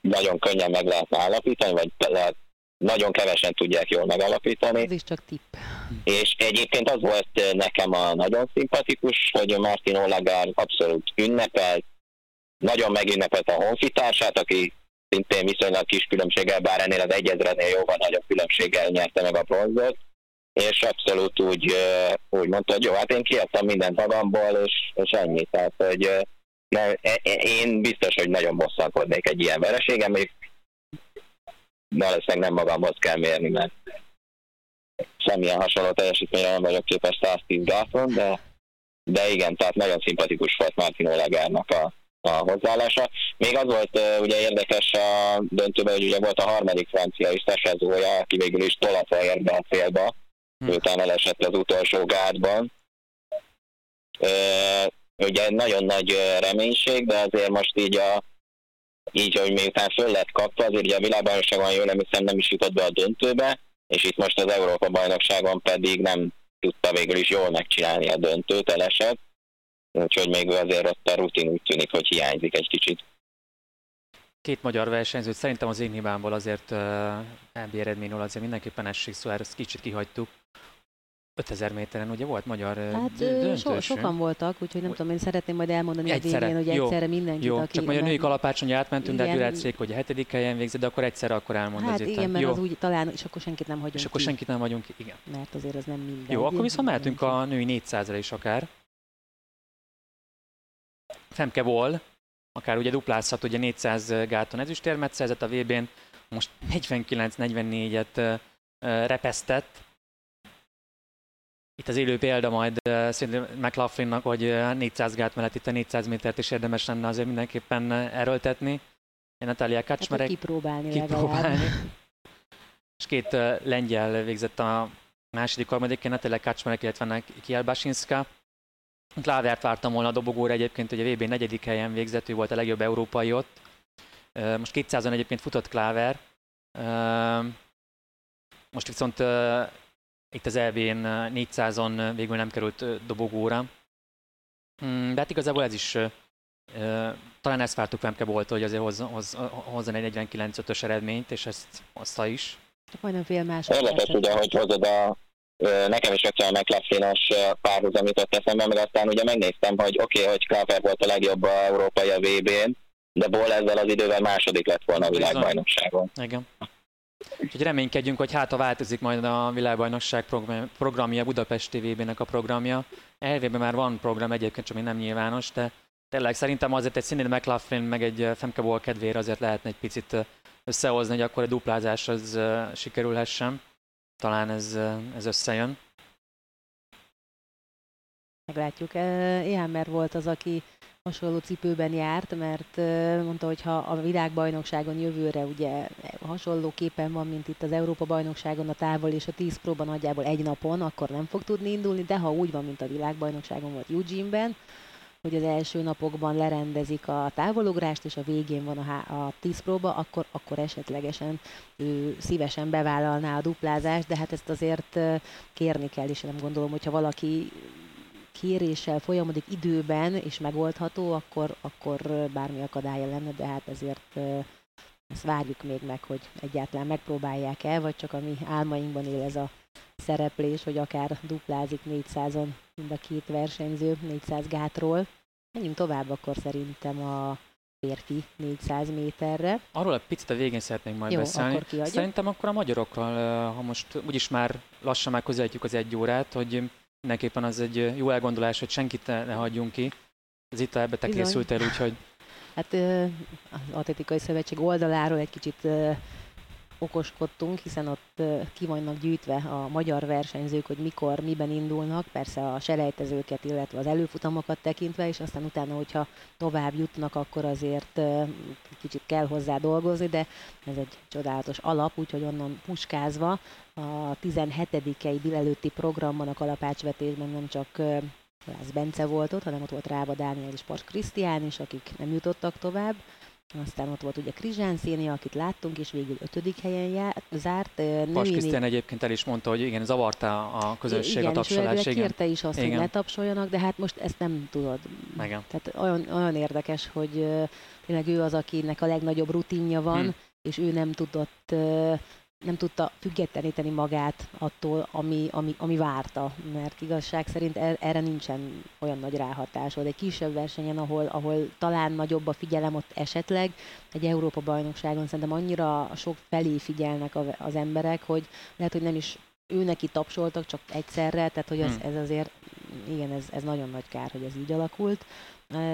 [0.00, 2.36] nagyon könnyen meg lehet állapítani, vagy lehet,
[2.84, 4.82] nagyon kevesen tudják jól megalapítani.
[4.82, 5.54] Ez is csak tipp.
[6.04, 11.84] És egyébként az volt nekem a nagyon szimpatikus, hogy Martin Olagár abszolút ünnepelt,
[12.58, 14.72] nagyon megünnepelt a honfitársát, aki
[15.08, 19.96] szintén viszonylag kis különbséggel, bár ennél az egyezrednél jóval nagyobb különbséggel nyerte meg a bronzot,
[20.60, 21.74] és abszolút úgy,
[22.30, 25.44] úgy mondta, hogy jó, hát én kiadtam mindent magamból, és, és ennyi.
[25.50, 26.10] Tehát, hogy
[26.68, 30.30] ne, e, én biztos, hogy nagyon bosszankodnék egy ilyen vereségem, még
[31.94, 33.72] valószínűleg nem magamhoz kell mérni, mert
[35.16, 38.40] semmilyen hasonló teljesítményre nem vagyok képes 110 gáton, de,
[39.10, 43.10] de igen, tehát nagyon szimpatikus volt Martin Olegárnak a, a hozzáállása.
[43.36, 48.18] Még az volt ugye érdekes a döntőben, hogy ugye volt a harmadik francia is, Tesezója,
[48.18, 50.14] aki végül is tolatva ért a célba.
[50.58, 52.72] Miután elesett az utolsó gátban.
[55.16, 58.22] Ugye nagyon nagy reménység, de azért most így a
[59.12, 62.50] így, hogy miután föl lett kapva, azért ugye a világbajnokságon jól nem hiszem nem is
[62.50, 66.28] jutott be a döntőbe, és itt most az Európa bajnokságon pedig nem
[66.58, 69.18] tudta végül is jól megcsinálni a döntőt, elesett.
[69.98, 73.00] Úgyhogy még azért ott a rutin úgy tűnik, hogy hiányzik egy kicsit
[74.46, 76.78] két magyar versenyzőt szerintem az én hibámból azért uh,
[77.52, 80.28] EB eredményről azért mindenképpen esik, szóval ezt kicsit kihagytuk.
[81.34, 85.70] 5000 méteren ugye volt magyar Hát so, sokan voltak, úgyhogy nem tudom, én szeretném majd
[85.70, 86.46] elmondani egyszerre.
[86.46, 87.72] a végén, hogy egyszerre mindenkit, jó, aki...
[87.72, 90.86] Csak majd a női kalapácson átmentünk, igen, de Gyurácék, hogy a hetedik helyen végzett, de
[90.86, 91.90] akkor egyszerre akkor elmondod.
[91.90, 92.50] Hát igen, mert jó.
[92.50, 95.16] az úgy talán, és akkor senkit nem hagyunk És akkor senkit nem vagyunk, igen.
[95.32, 96.36] Mert azért az nem minden.
[96.36, 98.68] Jó, akkor viszont mehetünk a női 400-ra is akár.
[101.28, 102.00] Femke Vol,
[102.56, 105.88] akár ugye duplázhat, ugye 400 gáton ezüstérmet szerzett a VB-n,
[106.28, 108.40] most 49-44-et
[109.06, 109.84] repesztett.
[111.74, 112.78] itt az élő példa majd
[113.10, 114.40] szerintem McLaughlinnak, hogy
[114.76, 118.80] 400 gát mellett itt a 400 métert is érdemes lenne azért mindenképpen erőltetni.
[119.38, 120.28] Natalia Kacsmerek.
[120.28, 121.58] Hát, kipróbálni, kipróbálni.
[122.98, 124.90] És két lengyel végzett a
[125.30, 128.26] második, harmadik, Natalia Kacsmerek, illetve Kiel Basinska.
[129.22, 132.54] Klávert vártam volna a dobogóra egyébként, hogy a VB negyedik helyen végzett, ő volt a
[132.54, 133.60] legjobb európai ott.
[134.32, 136.18] Most 200-on egyébként futott Kláver.
[138.70, 139.18] Most viszont
[140.30, 143.64] itt az EB-n 400-on végül nem került dobogóra.
[144.76, 145.98] Hmm, de hát igazából ez is
[147.40, 151.82] talán ezt vártuk Femke volt, hogy azért hozza, hozza, hozzon egy 49-5-ös eredményt, és ezt
[151.92, 152.58] hozta is.
[153.00, 153.68] Majdnem fél más.
[153.68, 155.16] Érdekes ugye, hogy hozod a
[155.88, 157.28] nekem is rögtön a McLaughlin-os
[157.60, 161.42] párhuzam jutott eszembe, meg aztán ugye megnéztem, hogy oké, okay, hogy Klaver volt a legjobb
[161.42, 162.76] a európai a VB-n,
[163.12, 166.10] de Ból ezzel az idővel második lett volna a világbajnokságon.
[166.22, 166.46] Igen.
[167.38, 170.24] Úgyhogy reménykedjünk, hogy hát a változik majd a világbajnokság
[170.78, 172.84] programja, Budapest TV-nek a programja.
[173.18, 175.70] Elvében már van program egyébként, csak még nem nyilvános, de
[176.08, 180.16] tényleg szerintem azért egy Cindy McLaughlin meg egy Femke Ball kedvére azért lehetne egy picit
[180.64, 182.40] összehozni, hogy akkor a duplázás az
[182.74, 183.60] sikerülhessen.
[184.16, 184.74] Talán ez,
[185.16, 185.78] ez összejön.
[188.44, 188.94] Meglátjuk.
[189.44, 190.62] Éhámer volt az, aki
[191.02, 192.76] hasonló cipőben járt, mert
[193.24, 195.88] mondta, hogy ha a világbajnokságon jövőre ugye
[196.26, 200.82] hasonlóképpen van, mint itt az Európa-bajnokságon a távol és a 10 próban nagyjából egy napon,
[200.82, 204.56] akkor nem fog tudni indulni, de ha úgy van, mint a világbajnokságon volt Eugene-ben,
[205.28, 209.94] hogy az első napokban lerendezik a távolugrást, és a végén van a, a 10 próba,
[209.94, 211.40] akkor, akkor esetlegesen
[211.76, 214.98] ő szívesen bevállalná a duplázást, de hát ezt azért
[215.52, 217.52] kérni kell, és nem gondolom, hogyha valaki
[218.32, 222.00] kéréssel folyamodik időben és megoldható, akkor, akkor
[222.32, 224.16] bármi akadálya lenne, de hát ezért
[225.08, 229.36] ezt várjuk még meg, hogy egyáltalán megpróbálják el, vagy csak a mi álmainkban él ez
[229.36, 229.50] a
[229.96, 232.46] szereplés, hogy akár duplázik 400-on
[232.80, 235.06] mind a két versenyző 400 gátról.
[235.52, 237.38] Menjünk tovább akkor szerintem a
[237.78, 239.60] férfi 400 méterre.
[239.72, 241.56] Arról egy picit a végén szeretnénk majd Jó, beszélni.
[241.56, 246.32] Akkor Szerintem akkor a magyarokkal, ha most úgyis már lassan már közelítjük az egy órát,
[246.32, 246.70] hogy
[247.00, 249.90] mindenképpen az egy jó elgondolás, hogy senkit ne, hagyjunk ki.
[250.48, 251.96] Ez itt ebbe te készültél, úgyhogy...
[252.54, 255.68] Hát az Atletikai Szövetség oldaláról egy kicsit
[256.78, 258.22] okoskodtunk, hiszen ott
[258.52, 263.86] ki vannak gyűjtve a magyar versenyzők, hogy mikor, miben indulnak, persze a selejtezőket, illetve az
[263.86, 266.06] előfutamokat tekintve, és aztán utána, hogyha
[266.36, 268.00] tovább jutnak, akkor azért
[268.80, 270.26] kicsit kell hozzá dolgozni, de
[270.66, 273.38] ez egy csodálatos alap, úgyhogy onnan puskázva
[273.74, 275.20] a 17.
[275.22, 277.66] délelőtti programban a kalapácsvetésben nem csak
[278.46, 282.12] Lász Bence volt ott, hanem ott volt Rába Dániel és Pars Krisztián is, akik nem
[282.12, 282.94] jutottak tovább.
[283.54, 287.82] Aztán ott volt ugye Krizsán Szénia, akit láttunk, és végül ötödik helyen já- zárt.
[288.12, 291.86] Pas Krisztián egyébként el is mondta, hogy igen, zavarta a közösség igen, a tapsolás.
[291.86, 292.70] Igen, kérte is azt, igen.
[292.70, 294.78] hogy ne tapsoljanak, de hát most ezt nem tudod.
[295.22, 295.44] Igen.
[295.48, 297.26] Tehát olyan, olyan érdekes, hogy
[297.86, 300.14] tényleg ő az, akinek a legnagyobb rutinja van, hmm.
[300.42, 301.54] és ő nem tudott
[302.44, 308.62] nem tudta függetleníteni magát attól, ami, ami, ami várta, mert igazság szerint er, erre nincsen
[308.78, 309.86] olyan nagy ráhatásod.
[309.86, 313.52] Egy kisebb versenyen, ahol, ahol talán nagyobb a figyelem ott esetleg,
[313.92, 319.64] egy Európa-bajnokságon szerintem annyira sok felé figyelnek az emberek, hogy lehet, hogy nem is ő
[319.64, 321.88] neki tapsoltak csak egyszerre, tehát hogy ez, hmm.
[321.88, 322.30] ez azért,
[322.88, 325.04] igen, ez, ez nagyon nagy kár, hogy ez így alakult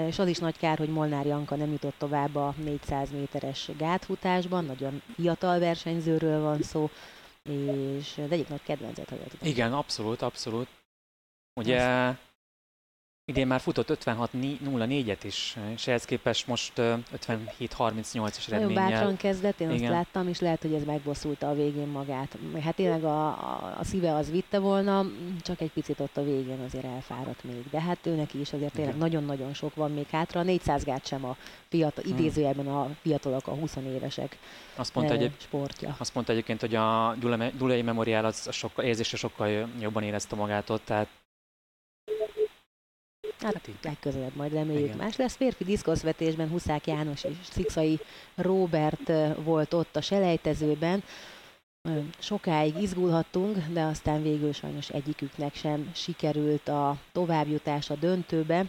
[0.07, 4.65] és az is nagy kár, hogy Molnár Janka nem jutott tovább a 400 méteres gátfutásban,
[4.65, 6.89] nagyon fiatal versenyzőről van szó,
[7.43, 9.31] és de egyik nagy kedvencet hagyott.
[9.41, 10.67] Igen, abszolút, abszolút.
[11.53, 12.19] Ugye Azt
[13.25, 18.73] Idén már futott 56.04-et is, és ehhez képest most 57.38-es eredménnyel.
[18.73, 19.81] Nagyon bátran kezdett, én Igen.
[19.81, 22.37] azt láttam, és lehet, hogy ez megbosszulta a végén magát.
[22.63, 23.27] Hát tényleg a,
[23.79, 25.05] a, szíve az vitte volna,
[25.41, 27.63] csak egy picit ott a végén azért elfáradt még.
[27.71, 30.39] De hát ő neki is azért tényleg nagyon-nagyon sok van még hátra.
[30.39, 31.37] A 400 gát sem a
[31.69, 32.17] fiatal, hmm.
[32.17, 34.37] idézőjelben a fiatalok, a 20 évesek
[34.75, 35.95] azt mondta, egy, sportja.
[35.97, 37.15] Azt mondta egyébként, hogy a
[37.57, 41.07] Dulei Memorial az sokkal, érzése sokkal jobban érezte magát ott, tehát
[43.43, 44.97] Hát, hát legközelebb majd reméljük Igen.
[44.97, 45.35] más lesz.
[45.35, 47.99] Férfi diszkoszvetésben Huszák János és Szikszai
[48.35, 49.11] Robert
[49.43, 51.03] volt ott a selejtezőben.
[52.19, 58.65] Sokáig izgulhattunk, de aztán végül sajnos egyiküknek sem sikerült a továbbjutás a döntőbe.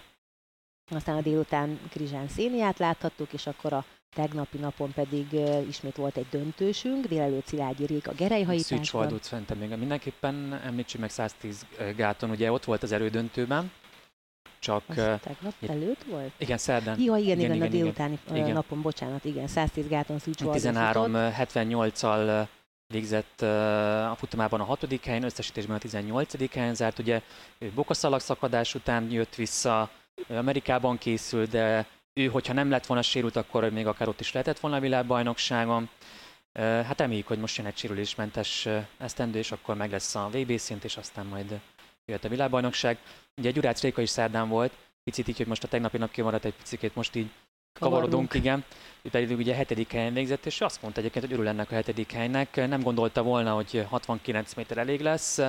[0.90, 3.84] Aztán a délután Krizsán Széniát láthattuk, és akkor a
[4.16, 5.26] tegnapi napon pedig
[5.68, 8.78] ismét volt egy döntősünk, délelőtt Szilágyi Rék a Gerejhajításban.
[8.78, 11.66] Szűcs Valdut szerintem még mindenképpen említsük meg 110
[11.96, 13.70] gáton, ugye ott volt az erődöntőben,
[14.64, 14.82] csak...
[14.88, 16.32] Az tegnap előtt volt?
[16.36, 17.00] Igen, szerdán.
[17.00, 18.52] Ja, igen, igen, igen, a délutáni igen.
[18.52, 22.46] napon, bocsánat, igen, 110 gáton Szűcs 13-78-al
[22.86, 23.42] végzett
[24.10, 26.52] a futamában a hatodik helyen, összesítésben a 18.
[26.52, 26.98] helyen zárt.
[26.98, 27.22] Ugye
[27.74, 29.90] bokaszalag szakadás után jött vissza,
[30.28, 34.60] Amerikában készült, de ő, hogyha nem lett volna sérült, akkor még akár ott is lehetett
[34.60, 35.88] volna a világbajnokságon.
[36.58, 40.84] Hát reméljük, hogy most jön egy sérülésmentes esztendő, és akkor meg lesz a VB szint,
[40.84, 41.60] és aztán majd
[42.04, 42.98] jöhet a világbajnokság.
[43.36, 44.72] Ugye Gyurács Réka is szerdán volt,
[45.04, 47.30] picit így, hogy most a tegnapi nap kimaradt egy picit, most így
[47.80, 48.64] kavarodunk, igen.
[49.02, 52.12] Ő pedig ugye hetedik helyen végzett, és azt mondta egyébként, hogy örül ennek a hetedik
[52.12, 52.56] helynek.
[52.56, 55.40] Nem gondolta volna, hogy 69 méter elég lesz,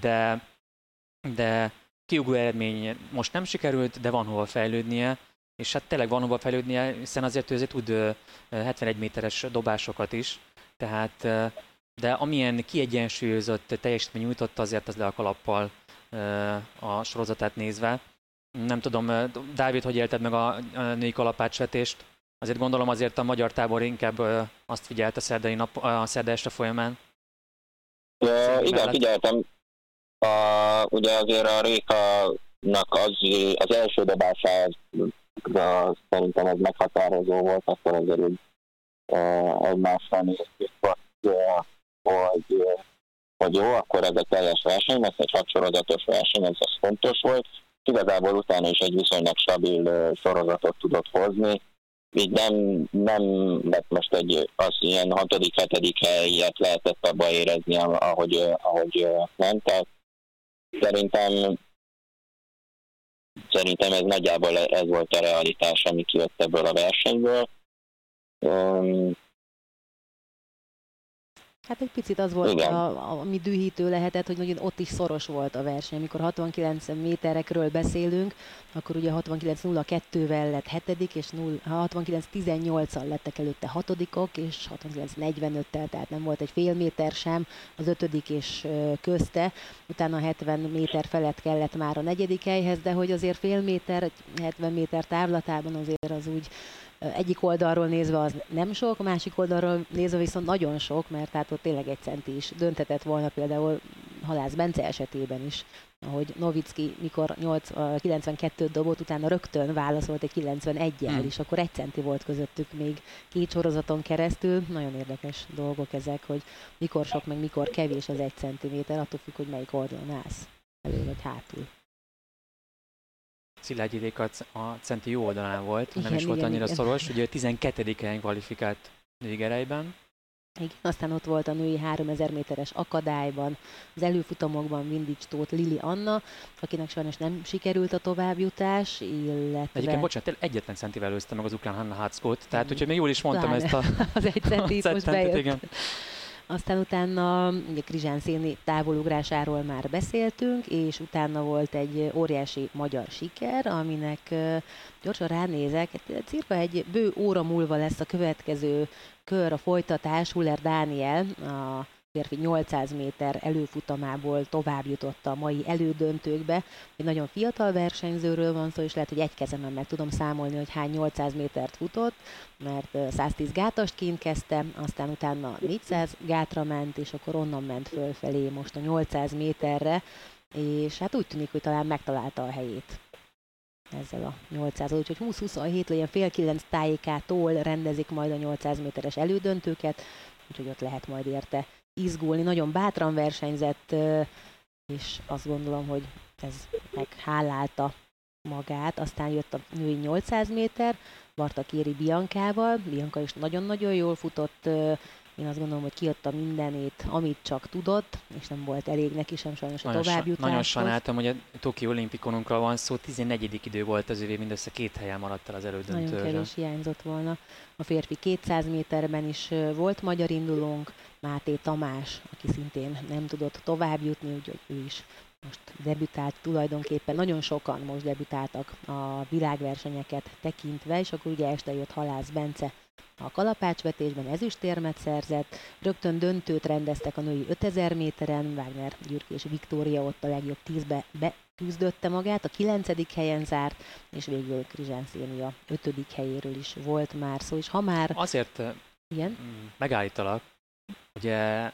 [0.00, 0.46] de,
[1.34, 1.72] de
[2.04, 5.18] kiugró eredmény most nem sikerült, de van hova fejlődnie,
[5.56, 8.16] és hát tényleg van hova fejlődnie, hiszen azért ő azért tud
[8.50, 10.38] 71 méteres dobásokat is,
[10.76, 11.22] tehát
[12.00, 15.70] de amilyen kiegyensúlyozott teljesítmény nyújtott, azért az le a kalappal
[16.80, 18.00] a sorozatát nézve.
[18.58, 22.04] Nem tudom, Dávid, hogy élted meg a női kalapácsvetést?
[22.38, 24.18] Azért gondolom azért a magyar tábor inkább
[24.66, 26.98] azt figyelt a szerdai nap, a szerda este folyamán.
[28.18, 29.40] Ja, igen, figyeltem.
[30.18, 33.18] A, ugye azért a Réka-nak az,
[33.54, 34.76] az első dobásához
[35.52, 38.20] az, szerintem ez meghatározó volt, akkor azért
[39.60, 41.34] egymással néztük, hogy,
[42.02, 42.64] hogy,
[43.44, 47.46] hogy jó, akkor ez egy teljes verseny, ez egy hatsorozatos verseny, ez az fontos volt.
[47.84, 51.60] Igazából utána is egy viszonylag stabil sorozatot tudott hozni,
[52.12, 53.22] így nem, nem
[53.70, 59.60] lett most egy az ilyen hatodik, hetedik helyet lehetett abba érezni, ahogy, ahogy nem.
[59.60, 59.86] Tehát
[60.80, 61.58] szerintem
[63.50, 67.48] szerintem ez nagyjából ez volt a realitás, ami kijött ebből a versenyből.
[71.70, 75.26] Hát egy picit az volt, a, a, ami dühítő lehetett, hogy nagyon ott is szoros
[75.26, 75.98] volt a verseny.
[75.98, 78.34] Amikor 69 méterekről beszélünk,
[78.72, 81.26] akkor ugye 69.02-vel lett hetedik, és
[81.68, 87.46] 69.18-al lettek előtte hatodikok, és 69.45-tel, tehát nem volt egy fél méter sem
[87.76, 88.66] az ötödik és
[89.00, 89.52] közte.
[89.88, 94.10] Utána 70 méter felett kellett már a negyedik helyhez, de hogy azért fél méter,
[94.42, 96.48] 70 méter távlatában azért az úgy
[97.00, 101.50] egyik oldalról nézve az nem sok, a másik oldalról nézve viszont nagyon sok, mert hát
[101.50, 103.80] ott tényleg egy centi is döntetett volna például
[104.22, 105.64] Halász Bence esetében is,
[106.06, 107.70] ahogy Novicki mikor 8,
[108.00, 111.24] 92 dobott, utána rögtön válaszolt egy 91-el, hmm.
[111.24, 114.62] és akkor egy centi volt közöttük még két sorozaton keresztül.
[114.68, 116.42] Nagyon érdekes dolgok ezek, hogy
[116.78, 120.48] mikor sok, meg mikor kevés az egy centiméter, attól függ, hogy melyik oldalon állsz,
[120.82, 121.66] elő vagy hátul.
[123.60, 126.76] Szilágyi Réka a centi jó oldalán volt, igen, nem is volt igen, annyira igen.
[126.76, 127.94] szoros, ugye 12.
[127.98, 128.90] helyen kvalifikált
[129.24, 129.94] nőgerejben.
[130.58, 133.56] Igen, aztán ott volt a női 3000 méteres akadályban,
[133.96, 136.22] az előfutamokban Vindics Tóth Lili Anna,
[136.60, 139.68] akinek sajnos nem sikerült a továbbjutás, illetve...
[139.72, 143.22] Egyébként, bocsánat, egyetlen centivel előzte meg az ukrán Hanna Hartzkot, tehát úgyhogy még jól is
[143.22, 143.64] mondtam Pláne.
[143.64, 143.82] ezt a...
[144.18, 145.36] az egy centit most bejött.
[145.36, 145.60] Igen.
[146.50, 153.66] Aztán utána ugye Krizsán Széni távolugrásáról már beszéltünk, és utána volt egy óriási magyar siker,
[153.66, 154.34] aminek
[155.02, 155.90] gyorsan ránézek,
[156.24, 158.88] cirka egy bő óra múlva lesz a következő
[159.24, 166.64] kör, a folytatás, Huller Dániel, a férfi 800 méter előfutamából tovább jutott a mai elődöntőkbe.
[166.96, 170.70] Egy nagyon fiatal versenyzőről van szó, és lehet, hogy egy kezemen meg tudom számolni, hogy
[170.70, 172.14] hány 800 métert futott,
[172.64, 178.48] mert 110 gátast kint kezdte, aztán utána 400 gátra ment, és akkor onnan ment fölfelé
[178.48, 180.02] most a 800 méterre,
[180.54, 183.00] és hát úgy tűnik, hogy talán megtalálta a helyét
[184.00, 190.02] ezzel a 800 úgyhogy 20-27 ilyen fél kilenc tájékától rendezik majd a 800 méteres elődöntőket,
[190.48, 191.66] úgyhogy ott lehet majd érte
[192.02, 193.94] izgulni, nagyon bátran versenyzett,
[194.92, 196.02] és azt gondolom, hogy
[196.42, 196.54] ez
[196.90, 197.92] meghálálta
[198.48, 198.98] magát.
[198.98, 200.96] Aztán jött a női 800 méter,
[201.34, 204.68] Barta Kéri Biankával, Bianka is nagyon-nagyon jól futott,
[205.40, 209.54] én azt gondolom, hogy kiadta mindenét, amit csak tudott, és nem volt elég neki sem
[209.54, 210.38] sajnos a továbbjutáshoz.
[210.38, 213.60] Nagyon sajnáltam, hogy a Toki olimpikonunkról van szó, 14.
[213.64, 216.16] idő volt az övé, mindössze két helyen maradt el az elődöntőre.
[216.16, 217.36] Nagyon kevés hiányzott volna.
[217.76, 224.04] A férfi 200 méterben is volt magyar indulónk, Máté Tamás, aki szintén nem tudott tovább
[224.04, 225.04] jutni, úgyhogy ő is
[225.44, 231.90] most debütált tulajdonképpen, nagyon sokan most debütáltak a világversenyeket tekintve, és akkor ugye este jött
[231.90, 232.72] Halász Bence
[233.18, 240.02] a kalapácsvetésben ezüstérmet szerzett, rögtön döntőt rendeztek a női 5000 méteren, Wagner Gyürk és Viktória
[240.02, 246.12] ott a legjobb tízbe beküzdötte magát, a kilencedik helyen zárt, és végül Krizsán Szénia ötödik
[246.12, 248.12] helyéről is volt már szó, és ha már...
[248.14, 248.62] Azért
[249.14, 249.36] Igen?
[249.76, 250.42] megállítalak,
[251.14, 251.70] ugye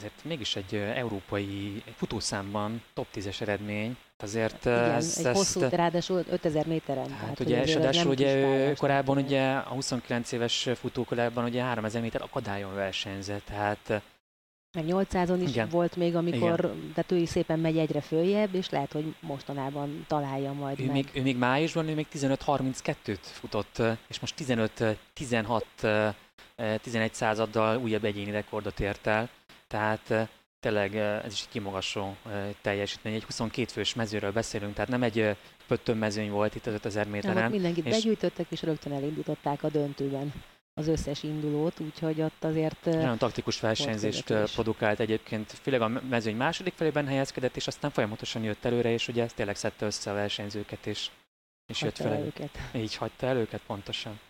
[0.00, 6.24] ezért mégis egy európai futószámban top 10-es eredmény, azért Igen, ezt, egy hosszú, ezt, ráadásul
[6.30, 7.10] 5000 méteren.
[7.10, 12.22] Hát, hát ugye, és ráadásul ugye korábban ugye a 29 éves futókorában ugye 3000 méter
[12.22, 14.02] akadályon versenyzett, tehát
[14.72, 15.68] Meg 800-on is Igen.
[15.68, 16.92] volt még, amikor, Igen.
[16.94, 20.92] tehát ő is szépen megy egyre följebb, és lehet, hogy mostanában találja majd Ő meg.
[20.94, 24.34] még, ő még májusban, ő még 15-32-t futott, és most
[25.16, 26.14] 15-16
[26.82, 29.28] 11 századdal újabb egyéni rekordot ért el.
[29.70, 30.28] Tehát eh,
[30.60, 32.16] tényleg ez is egy kimogasó
[32.60, 33.14] teljesítmény.
[33.14, 37.12] Egy 22 fős mezőről beszélünk, tehát nem egy pöttön mezőny volt itt az 5000 Nem,
[37.12, 37.44] méteren.
[37.44, 40.32] ott mindenkit és- begyűjtöttek, és rögtön elindították a döntőben
[40.74, 46.74] az összes indulót, úgyhogy ott azért Nagyon taktikus versenyzést produkált egyébként, főleg a mezőny második
[46.76, 50.86] felében helyezkedett, és aztán folyamatosan jött előre, és ugye ez tényleg szedte össze a versenyzőket,
[50.86, 51.10] és,
[51.66, 52.20] és jött hagyta fel.
[52.20, 52.58] el őket.
[52.74, 54.20] Így hagyta el őket pontosan.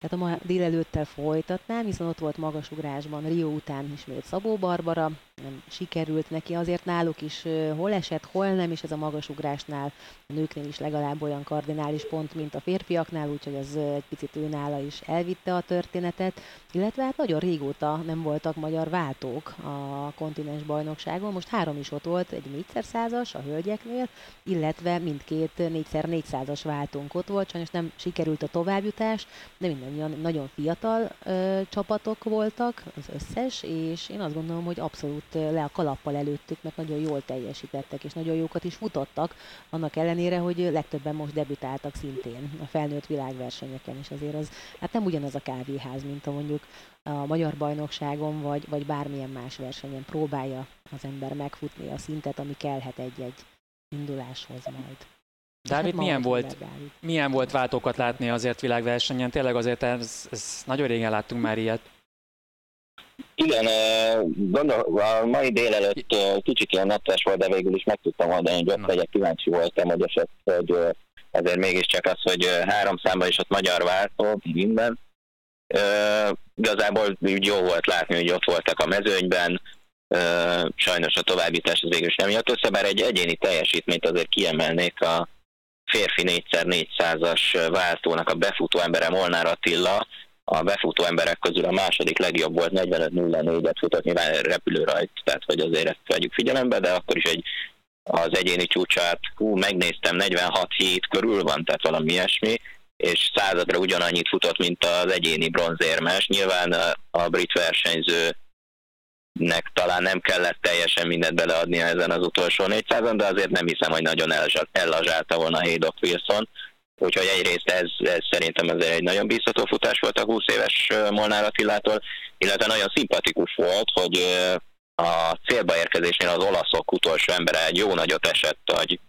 [0.00, 5.10] Tehát a ma délelőttel folytatnám, hiszen ott volt magasugrásban Rio után ismét Szabó Barbara,
[5.42, 7.42] nem sikerült neki, azért náluk is
[7.76, 9.92] hol esett, hol nem, és ez a magasugrásnál
[10.28, 14.48] a nőknél is legalább olyan kardinális pont, mint a férfiaknál, úgyhogy az egy picit ő
[14.48, 16.40] nála is elvitte a történetet,
[16.72, 22.04] illetve hát nagyon régóta nem voltak magyar váltók a kontinens bajnokságon, most három is ott
[22.04, 24.08] volt, egy négyszer százas a hölgyeknél,
[24.42, 29.26] illetve mindkét négyszer négyszázas váltónk ott volt, sajnos nem sikerült a továbbjutás,
[29.58, 35.24] de mindannyian nagyon fiatal ö, csapatok voltak, az összes, és én azt gondolom, hogy abszolút
[35.34, 39.34] ö, le a kalappal előttük, mert nagyon jól teljesítettek, és nagyon jókat is futottak,
[39.70, 44.50] annak ellenére, hogy legtöbben most debütáltak szintén a felnőtt világversenyeken, és azért az,
[44.80, 46.62] hát nem ugyanaz a kávéház, mint a mondjuk
[47.02, 52.54] a magyar bajnokságon, vagy, vagy bármilyen más versenyen próbálja az ember megfutni a szintet, ami
[52.56, 53.44] kellhet egy-egy
[53.88, 54.96] induláshoz majd.
[55.68, 56.90] Dávid, ma milyen volt Dávid.
[57.00, 59.30] Milyen volt váltókat látni azért világversenyen?
[59.30, 61.80] Tényleg azért ez, ez nagyon régen láttunk már ilyet.
[63.34, 63.66] Igen,
[64.50, 68.70] gondol, a mai délelőtt kicsit ilyen netes volt, de végül is meg tudtam oldani, hogy
[68.70, 70.74] ott legyek, kíváncsi voltam, hogy esett, hogy
[71.30, 74.98] azért mégiscsak az, hogy három számban is ott magyar váltó, minden.
[76.56, 79.60] Igazából úgy jó volt látni, hogy ott voltak a mezőnyben,
[80.74, 85.00] sajnos a továbbítás az végül is nem jött össze, bár egy egyéni teljesítményt azért kiemelnék
[85.00, 85.28] a
[85.90, 90.06] férfi 4x400-as váltónak a befutó embere Molnár Attila,
[90.48, 95.88] a befutó emberek közül a második legjobb volt, 45-04-et futott, nyilván repülőrajt, tehát hogy azért
[95.88, 97.44] ezt vegyük figyelembe, de akkor is egy
[98.08, 102.60] az egyéni csúcsát, hú, megnéztem, 46 hét körül van, tehát valami ilyesmi,
[102.96, 106.26] és századra ugyanannyit futott, mint az egyéni bronzérmes.
[106.26, 108.34] Nyilván a, a brit versenyzőnek
[109.72, 114.02] talán nem kellett teljesen mindent beleadnia ezen az utolsó 400-on, de azért nem hiszem, hogy
[114.02, 116.48] nagyon ellazsá- ellazsálta volna Haydock Wilson.
[116.98, 121.44] Úgyhogy egyrészt ez, ez szerintem azért egy nagyon bízható futás volt a 20 éves Molnár
[121.44, 121.98] Attilától,
[122.38, 124.18] illetve nagyon szimpatikus volt, hogy
[124.94, 129.00] a célba érkezésnél az olaszok utolsó embere egy jó nagyot esett hogy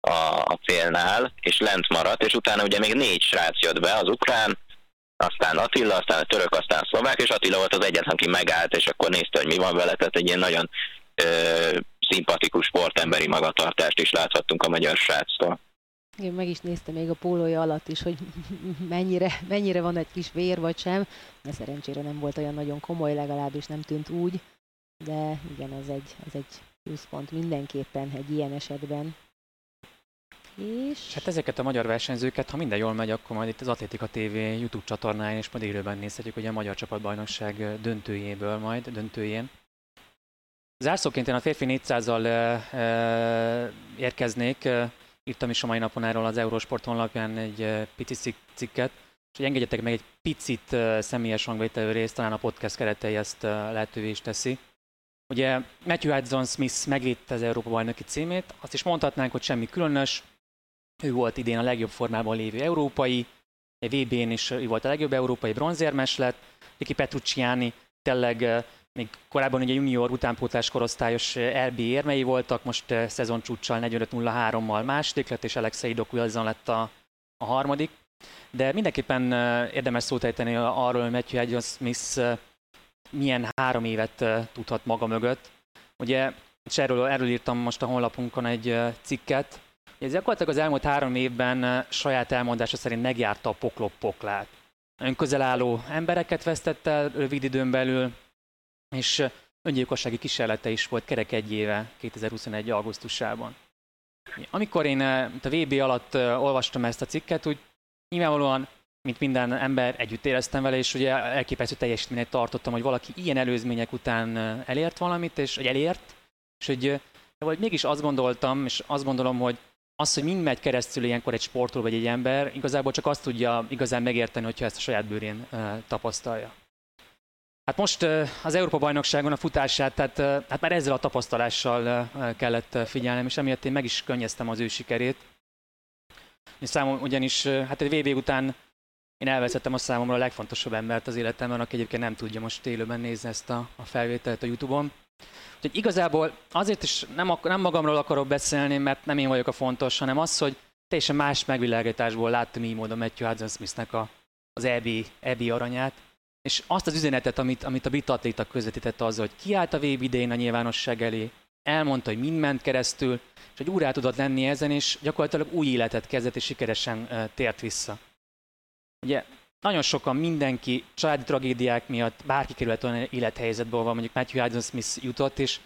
[0.00, 0.10] a,
[0.44, 4.58] a célnál, és lent maradt, és utána ugye még négy srác jött be, az ukrán,
[5.16, 8.76] aztán Attila, aztán a török, aztán a szlovák, és Attila volt az egyetlen, aki megállt,
[8.76, 10.70] és akkor nézte, hogy mi van vele, tehát egy ilyen nagyon
[11.14, 11.24] ö,
[12.08, 15.58] szimpatikus sportemberi magatartást is láthattunk a magyar sráctól.
[16.18, 18.18] Én meg is néztem még a pólója alatt is, hogy
[18.88, 21.06] mennyire, mennyire van egy kis vér vagy sem,
[21.42, 24.40] de szerencsére nem volt olyan nagyon komoly, legalábbis nem tűnt úgy,
[25.04, 26.46] de igen, az egy, az egy
[26.82, 29.14] pluszpont mindenképpen egy ilyen esetben.
[30.56, 33.68] És És hát ezeket a magyar versenyzőket, ha minden jól megy, akkor majd itt az
[33.68, 39.50] Atlétika TV YouTube csatornáján is majd élőben nézhetjük, ugye a Magyar Csapatbajnokság döntőjéből majd, döntőjén.
[40.78, 44.68] Zárszóként én a férfi 400-zal ö, ö, érkeznék.
[45.24, 48.90] Írtam is a mai napon erről az Eurosport honlapján egy ö, pici cik- cikket,
[49.32, 53.42] és hogy engedjetek meg egy picit ö, személyes hangvételű részt, talán a podcast keretei ezt
[53.42, 54.58] ö, lehetővé is teszi.
[55.28, 60.22] Ugye Matthew Hudson Smith megvédte az Európa bajnoki címét, azt is mondhatnánk, hogy semmi különös,
[61.02, 63.26] ő volt idén a legjobb formában lévő európai,
[63.78, 66.36] egy VB-n is ő volt a legjobb európai bronzérmes lett,
[66.78, 72.90] Ricky Petrucciani tényleg eh, még korábban ugye junior utánpótlás korosztályos eh, RB érmei voltak, most
[72.90, 76.90] eh, szezoncsúccsal 45-03-mal második lett, és Alexei Doku lett a,
[77.36, 77.90] a harmadik.
[78.50, 82.38] De mindenképpen eh, érdemes szót ejteni arról, hogy Matthew Adjon Smith eh,
[83.12, 85.50] milyen három évet eh, tudhat maga mögött.
[85.96, 86.32] Ugye,
[86.64, 89.60] és erről, erről írtam most a honlapunkon egy eh, cikket,
[89.98, 94.46] ez gyakorlatilag az elmúlt három évben eh, saját elmondása szerint megjárta a poklop poklát.
[94.96, 98.12] Nagyon közel álló embereket vesztett el rövid időn belül,
[98.92, 99.24] és
[99.62, 102.70] öngyilkossági kísérlete is volt kerek egy éve 2021.
[102.70, 103.56] augusztusában.
[104.50, 107.58] Amikor én a VB alatt olvastam ezt a cikket, úgy
[108.08, 108.68] nyilvánvalóan,
[109.02, 113.92] mint minden ember, együtt éreztem vele, és ugye elképesztő teljesítményet tartottam, hogy valaki ilyen előzmények
[113.92, 114.36] után
[114.66, 116.14] elért valamit, és hogy elért,
[116.58, 117.00] és hogy
[117.38, 119.58] vagy mégis azt gondoltam, és azt gondolom, hogy
[119.96, 123.66] az, hogy mind megy keresztül ilyenkor egy sportoló vagy egy ember, igazából csak azt tudja
[123.68, 125.46] igazán megérteni, hogyha ezt a saját bőrén
[125.88, 126.52] tapasztalja.
[127.64, 128.02] Hát most
[128.42, 133.72] az Európa-bajnokságon a futását, tehát hát már ezzel a tapasztalással kellett figyelnem, és emiatt én
[133.72, 135.16] meg is könnyeztem az ő sikerét.
[136.58, 138.54] És számom, ugyanis hát egy VB után
[139.16, 143.00] én elveszettem a számomra a legfontosabb embert az életemben, aki egyébként nem tudja most élőben
[143.00, 144.92] nézni ezt a, a felvételt a Youtube-on.
[145.56, 149.98] Úgyhogy igazából azért is nem, nem magamról akarok beszélni, mert nem én vagyok a fontos,
[149.98, 150.56] hanem az, hogy
[150.88, 154.08] teljesen más megvilágításból láttam így módon Matthew Hudson Smithnek a,
[154.52, 154.88] az EB,
[155.20, 155.92] EB aranyát,
[156.42, 160.02] és azt az üzenetet, amit, amit a brit atléta közvetített az, hogy kiállt a VB
[160.02, 161.30] idején a nyilvánosság elé,
[161.62, 166.06] elmondta, hogy mind ment keresztül, és hogy úrá tudott lenni ezen, és gyakorlatilag új életet
[166.06, 167.98] kezdett, és sikeresen uh, tért vissza.
[169.06, 169.24] Ugye
[169.60, 175.04] nagyon sokan mindenki családi tragédiák miatt bárki került olyan élethelyzetből van, mondjuk Matthew Hudson Smith
[175.04, 175.60] jutott, és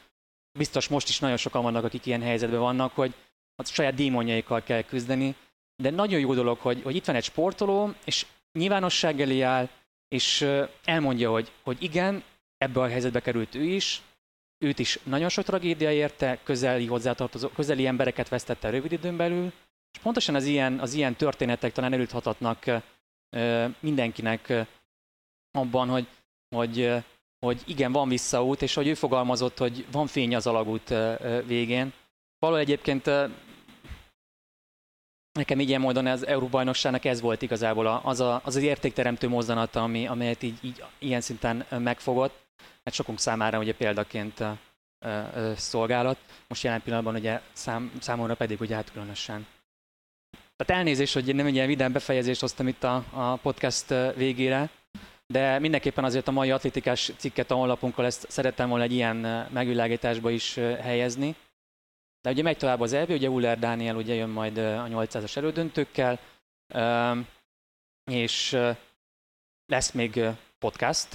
[0.58, 3.14] biztos most is nagyon sokan vannak, akik ilyen helyzetben vannak, hogy
[3.54, 5.34] a saját démonjaikkal kell küzdeni,
[5.82, 8.26] de nagyon jó dolog, hogy, hogy itt van egy sportoló, és
[8.58, 9.68] nyilvánosság elé áll,
[10.08, 10.48] és
[10.84, 12.22] elmondja, hogy, hogy igen,
[12.58, 14.02] ebbe a helyzetbe került ő is,
[14.58, 19.52] őt is nagyon sok tragédia érte, közeli hozzátartozó, közeli embereket vesztette rövid időn belül,
[19.92, 22.64] és pontosan az ilyen, az ilyen történetek talán elülthatatnak
[23.80, 24.52] mindenkinek
[25.50, 26.06] abban, hogy,
[26.48, 26.92] hogy,
[27.38, 30.94] hogy igen, van visszaút, és hogy ő fogalmazott, hogy van fény az alagút
[31.46, 31.92] végén.
[32.38, 33.10] Való egyébként
[35.36, 40.06] nekem ilyen módon az Európa-bajnokságnak ez volt igazából az, a, az az értékteremtő mozzanata, ami,
[40.06, 42.44] amelyet így, így ilyen szinten megfogott,
[42.82, 44.48] mert sokunk számára ugye példaként uh,
[45.04, 46.18] uh, szolgálat,
[46.48, 49.46] most jelen pillanatban ugye szám, számomra pedig ugye hát különösen.
[50.56, 54.70] Tehát elnézés, hogy nem egy ilyen vidám befejezést hoztam itt a, a podcast végére,
[55.26, 60.30] de mindenképpen azért a mai atlétikás cikket a honlapunkon ezt szerettem volna egy ilyen megvilágításba
[60.30, 61.34] is helyezni.
[62.26, 66.18] De ugye megy tovább az EB, ugye Uller Dániel ugye jön majd a 800-as elődöntőkkel,
[68.10, 68.58] és
[69.66, 70.20] lesz még
[70.58, 71.08] podcast,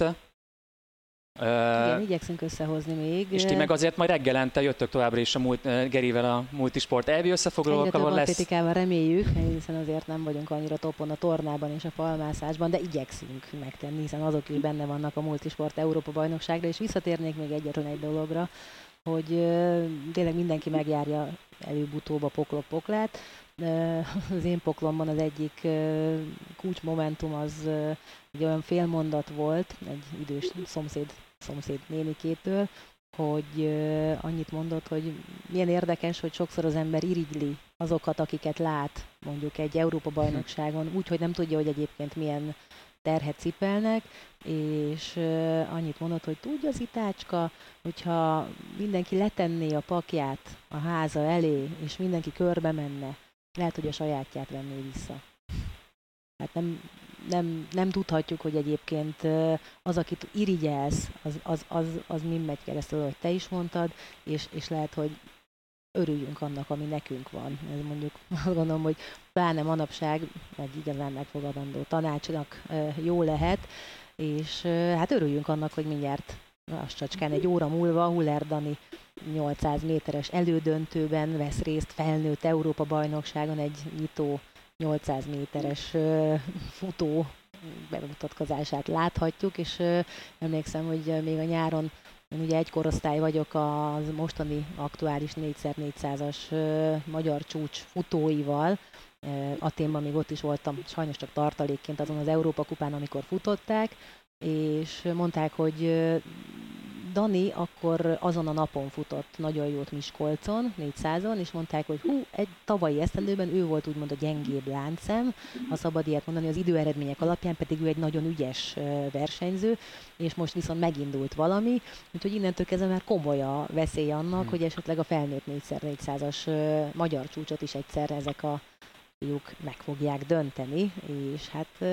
[1.40, 3.32] igen, uh, igyekszünk összehozni még.
[3.32, 7.08] És ti meg azért majd reggelente jöttök továbbra is a múlt, uh, Gerivel a multisport
[7.08, 8.28] elvi összefoglalókkal lesz.
[8.28, 13.46] atlétikával reméljük, hiszen azért nem vagyunk annyira topon a tornában és a falmászásban, de igyekszünk
[13.60, 18.00] megtenni, hiszen azok is benne vannak a multisport Európa bajnokságra, és visszatérnék még egyetlen egy
[18.00, 18.48] dologra,
[19.04, 19.26] hogy
[20.12, 21.28] tényleg mindenki megjárja
[21.60, 23.18] előbb-utóbb a poklok-poklát.
[24.36, 25.66] Az én poklomban az egyik
[26.56, 27.68] kulcsmomentum az
[28.32, 32.68] egy olyan félmondat volt, egy idős szomszéd, szomszéd nénikétől,
[33.16, 33.66] hogy
[34.20, 35.12] annyit mondott, hogy
[35.48, 41.20] milyen érdekes, hogy sokszor az ember irigyli azokat, akiket lát mondjuk egy Európa-bajnokságon, úgy, hogy
[41.20, 42.54] nem tudja, hogy egyébként milyen
[43.02, 44.02] terhet cipelnek,
[44.44, 45.16] és
[45.70, 47.50] annyit mondott, hogy tudja az itácska,
[47.82, 48.48] hogyha
[48.78, 53.16] mindenki letenné a pakját a háza elé, és mindenki körbe menne,
[53.58, 55.22] lehet, hogy a sajátját venné vissza.
[56.38, 56.80] Hát nem,
[57.28, 59.22] nem, nem tudhatjuk, hogy egyébként
[59.82, 63.92] az, akit irigyelsz, az, az, az, az mind megy keresztül, hogy te is mondtad,
[64.22, 65.10] és, és lehet, hogy
[65.92, 67.58] örüljünk annak, ami nekünk van.
[67.72, 68.12] Ez mondjuk
[68.46, 68.96] azt gondolom, hogy
[69.32, 70.20] pláne manapság
[70.56, 72.62] egy igazán megfogadandó tanácsnak
[73.02, 73.58] jó lehet,
[74.16, 74.62] és
[74.96, 76.36] hát örüljünk annak, hogy mindjárt
[76.84, 78.78] az csacskán egy óra múlva Huller Dani
[79.32, 84.40] 800 méteres elődöntőben vesz részt felnőtt Európa bajnokságon egy nyitó
[84.76, 85.94] 800 méteres
[86.70, 87.26] futó
[87.90, 89.82] bemutatkozását láthatjuk, és
[90.38, 91.90] emlékszem, hogy még a nyáron
[92.34, 96.36] én ugye egy korosztály vagyok az mostani aktuális 4x400-as
[97.06, 98.78] magyar csúcs futóival,
[99.58, 103.96] Aténban még ott is voltam, sajnos csak tartalékként azon az Európa kupán, amikor futották,
[104.42, 106.10] és mondták, hogy
[107.12, 112.48] Dani akkor azon a napon futott nagyon jót Miskolcon, 400-on, és mondták, hogy hú, egy
[112.64, 115.34] tavalyi esztendőben ő volt úgymond a gyengébb láncem,
[115.68, 118.76] ha szabad ilyet mondani, az időeredmények alapján pedig ő egy nagyon ügyes
[119.12, 119.78] versenyző,
[120.16, 121.82] és most viszont megindult valami,
[122.12, 124.50] úgyhogy innentől kezdve már komoly a veszély annak, hmm.
[124.50, 126.36] hogy esetleg a felnőtt 4x400-as
[126.94, 128.60] magyar csúcsot is egyszer ezek a
[129.18, 130.92] fiúk meg fogják dönteni,
[131.34, 131.84] és hát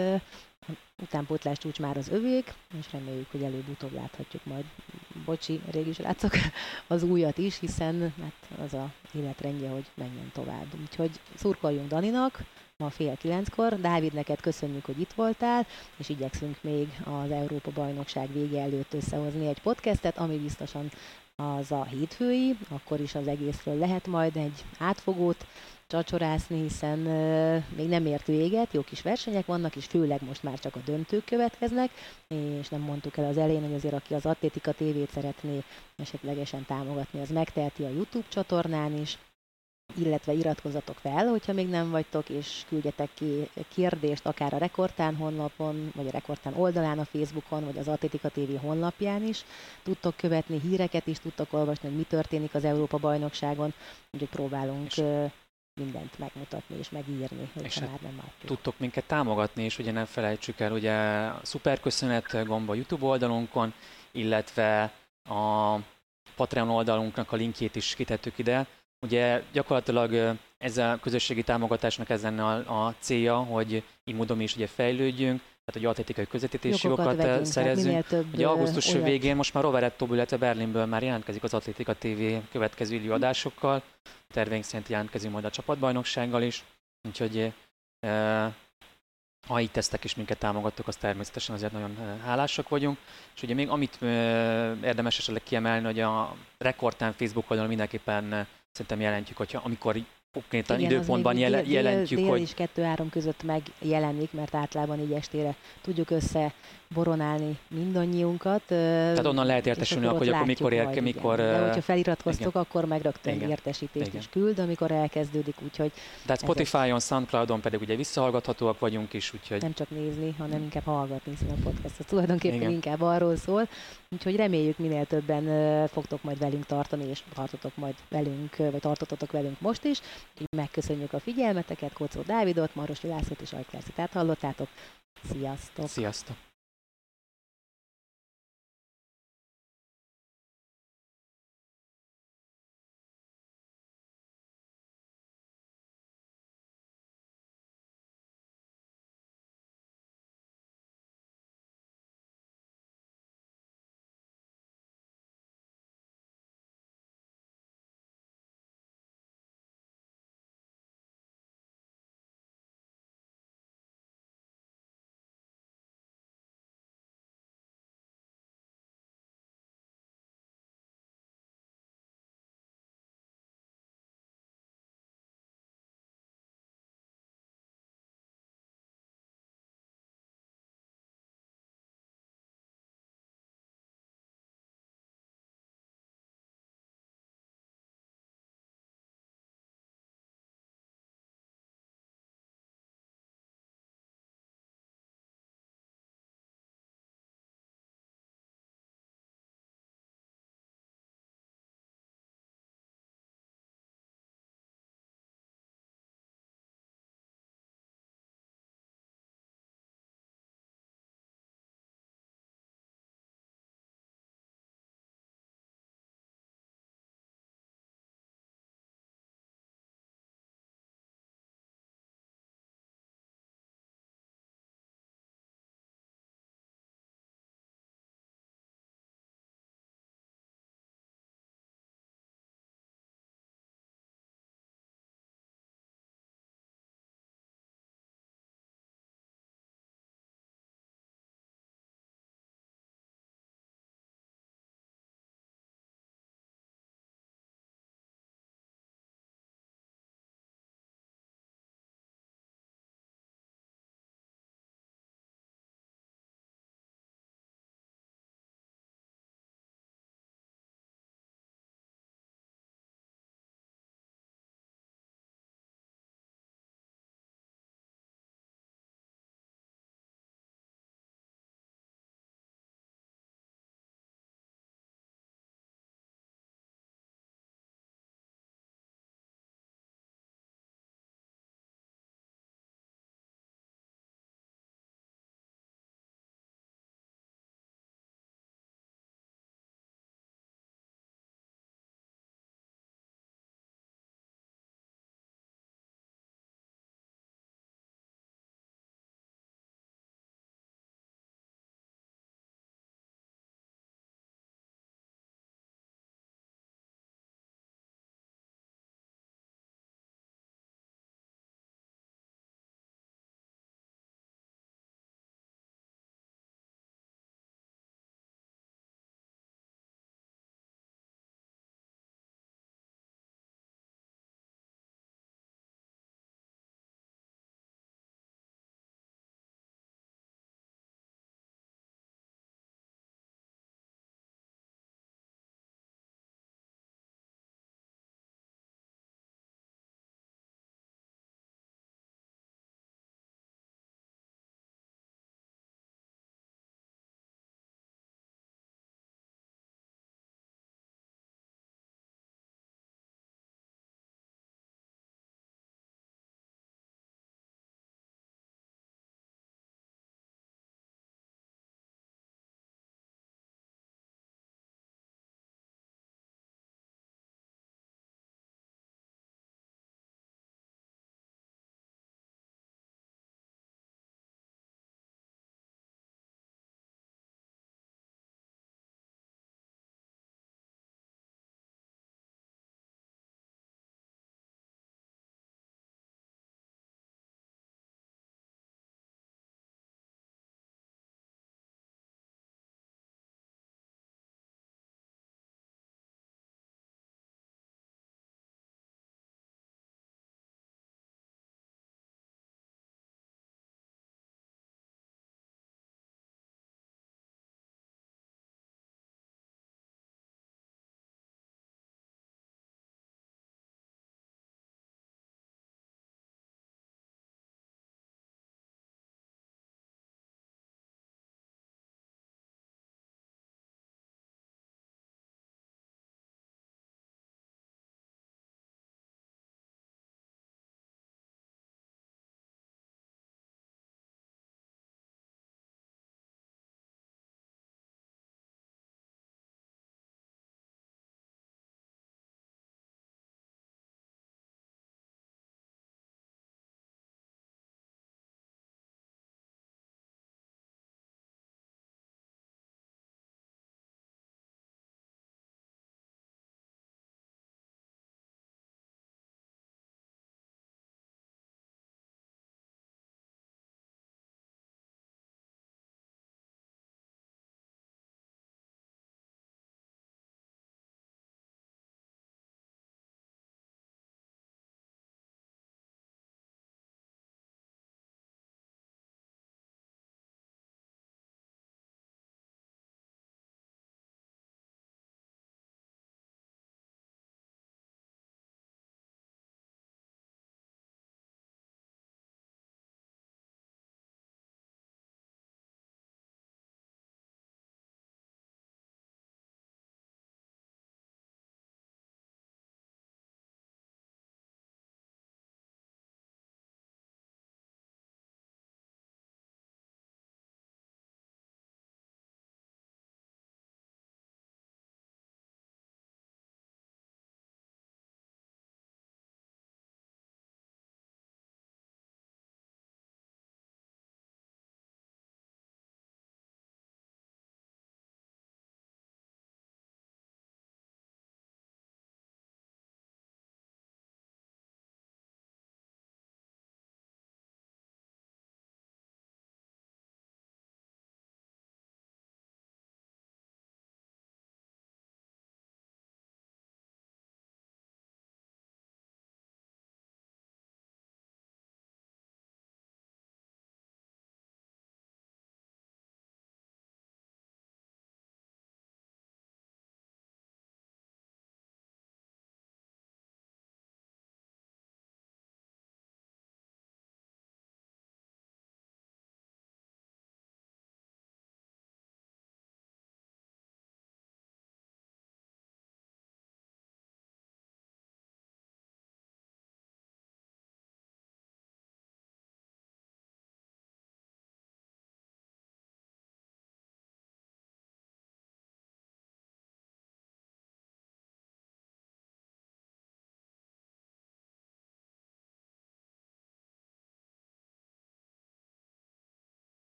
[1.02, 4.66] utánpótlás csúcs már az övék, és reméljük, hogy előbb-utóbb láthatjuk majd,
[5.26, 6.32] bocsi, régi srácok,
[6.88, 10.68] az újat is, hiszen hát az a életrendje, hogy menjen tovább.
[10.82, 12.44] Úgyhogy szurkoljunk Daninak,
[12.78, 13.80] ma fél kilenckor.
[13.80, 19.48] Dávid, neked köszönjük, hogy itt voltál, és igyekszünk még az Európa bajnokság vége előtt összehozni
[19.48, 20.92] egy podcastet, ami biztosan
[21.36, 25.46] az a hétfői, akkor is az egészről lehet majd egy átfogót
[25.90, 27.00] csacsorászni, hiszen
[27.76, 31.26] még nem ért véget, jó kis versenyek vannak, és főleg most már csak a döntők
[31.26, 31.90] következnek,
[32.62, 35.64] és nem mondtuk el az elején, hogy azért aki az Atlétika TV-t szeretné
[35.96, 39.18] esetlegesen támogatni, az megteheti a YouTube csatornán is,
[39.98, 45.92] illetve iratkozatok fel, hogyha még nem vagytok, és küldjetek ki kérdést akár a Rekordtán honlapon,
[45.96, 49.46] vagy a Rekordtán oldalán a Facebookon, vagy az Atlétika TV honlapján is.
[49.84, 53.74] Tudtok követni híreket is, tudtok olvasni, hogy mi történik az Európa bajnokságon,
[54.12, 55.04] úgyhogy próbálunk és
[55.80, 58.46] mindent megmutatni és megírni, hogy és már hát nem látjuk.
[58.46, 63.74] Tudtok minket támogatni, és ugye nem felejtsük el, ugye a szuperköszönet gomba YouTube oldalunkon,
[64.12, 64.94] illetve
[65.30, 65.76] a
[66.36, 68.68] Patreon oldalunknak a linkjét is kitettük ide.
[69.02, 74.56] Ugye gyakorlatilag ezzel a közösségi támogatásnak ez lenne a, a célja, hogy így módon is
[74.56, 75.42] ugye fejlődjünk,
[75.72, 78.08] tehát hogy atlétikai közvetítési jogokat vegyünk, szerezzünk.
[78.08, 79.06] Több ugye augusztus olyat.
[79.06, 83.84] végén most már Roverettó, illetve Berlinből már jelentkezik az Atlétika TV következő illő adásokkal.
[84.34, 86.64] Tervénk szerint jelentkezünk majd a csapatbajnoksággal is.
[87.08, 87.54] Úgyhogy
[88.00, 88.54] e,
[89.48, 92.98] ha itt tesztek és minket támogattok, az természetesen azért nagyon hálásak vagyunk.
[93.36, 93.98] És ugye még amit
[94.84, 99.96] érdemes esetleg kiemelni, hogy a Rekordtán Facebook oldalon mindenképpen szerintem jelentjük, hogyha amikor
[100.34, 102.42] konkrétan Igen, időpontban jel- dél, jelentjük, dél, dél hogy...
[102.42, 106.54] is 2-3 között megjelenik, mert általában így estére tudjuk össze
[106.94, 108.62] boronálni mindannyiunkat.
[108.66, 111.36] Tehát onnan lehet értesülni, akkor, hogy akkor mikor érke, mikor...
[111.36, 112.62] De hogyha feliratkoztok, igen.
[112.62, 113.50] akkor meg rögtön igen.
[113.50, 114.20] értesítést igen.
[114.20, 115.92] is küld, amikor elkezdődik, úgyhogy...
[116.26, 119.62] Tehát Spotify-on, Soundcloud-on pedig ugye visszahallgathatóak vagyunk is, úgyhogy...
[119.62, 122.72] Nem csak nézni, hanem inkább hallgatni, hiszen a podcast az tulajdonképpen igen.
[122.72, 123.68] inkább arról szól.
[124.12, 129.62] Úgyhogy reméljük minél többen fogtok majd velünk tartani, és tartotok majd velünk, vagy tartottatok velünk
[129.62, 130.02] most is.
[130.56, 134.68] Megköszönjük a figyelmeteket, Kocó Dávidot, Maros Lászlót és Ajklászit hallottátok.
[135.32, 135.88] Sziasztok!
[135.88, 136.49] Sziasztok!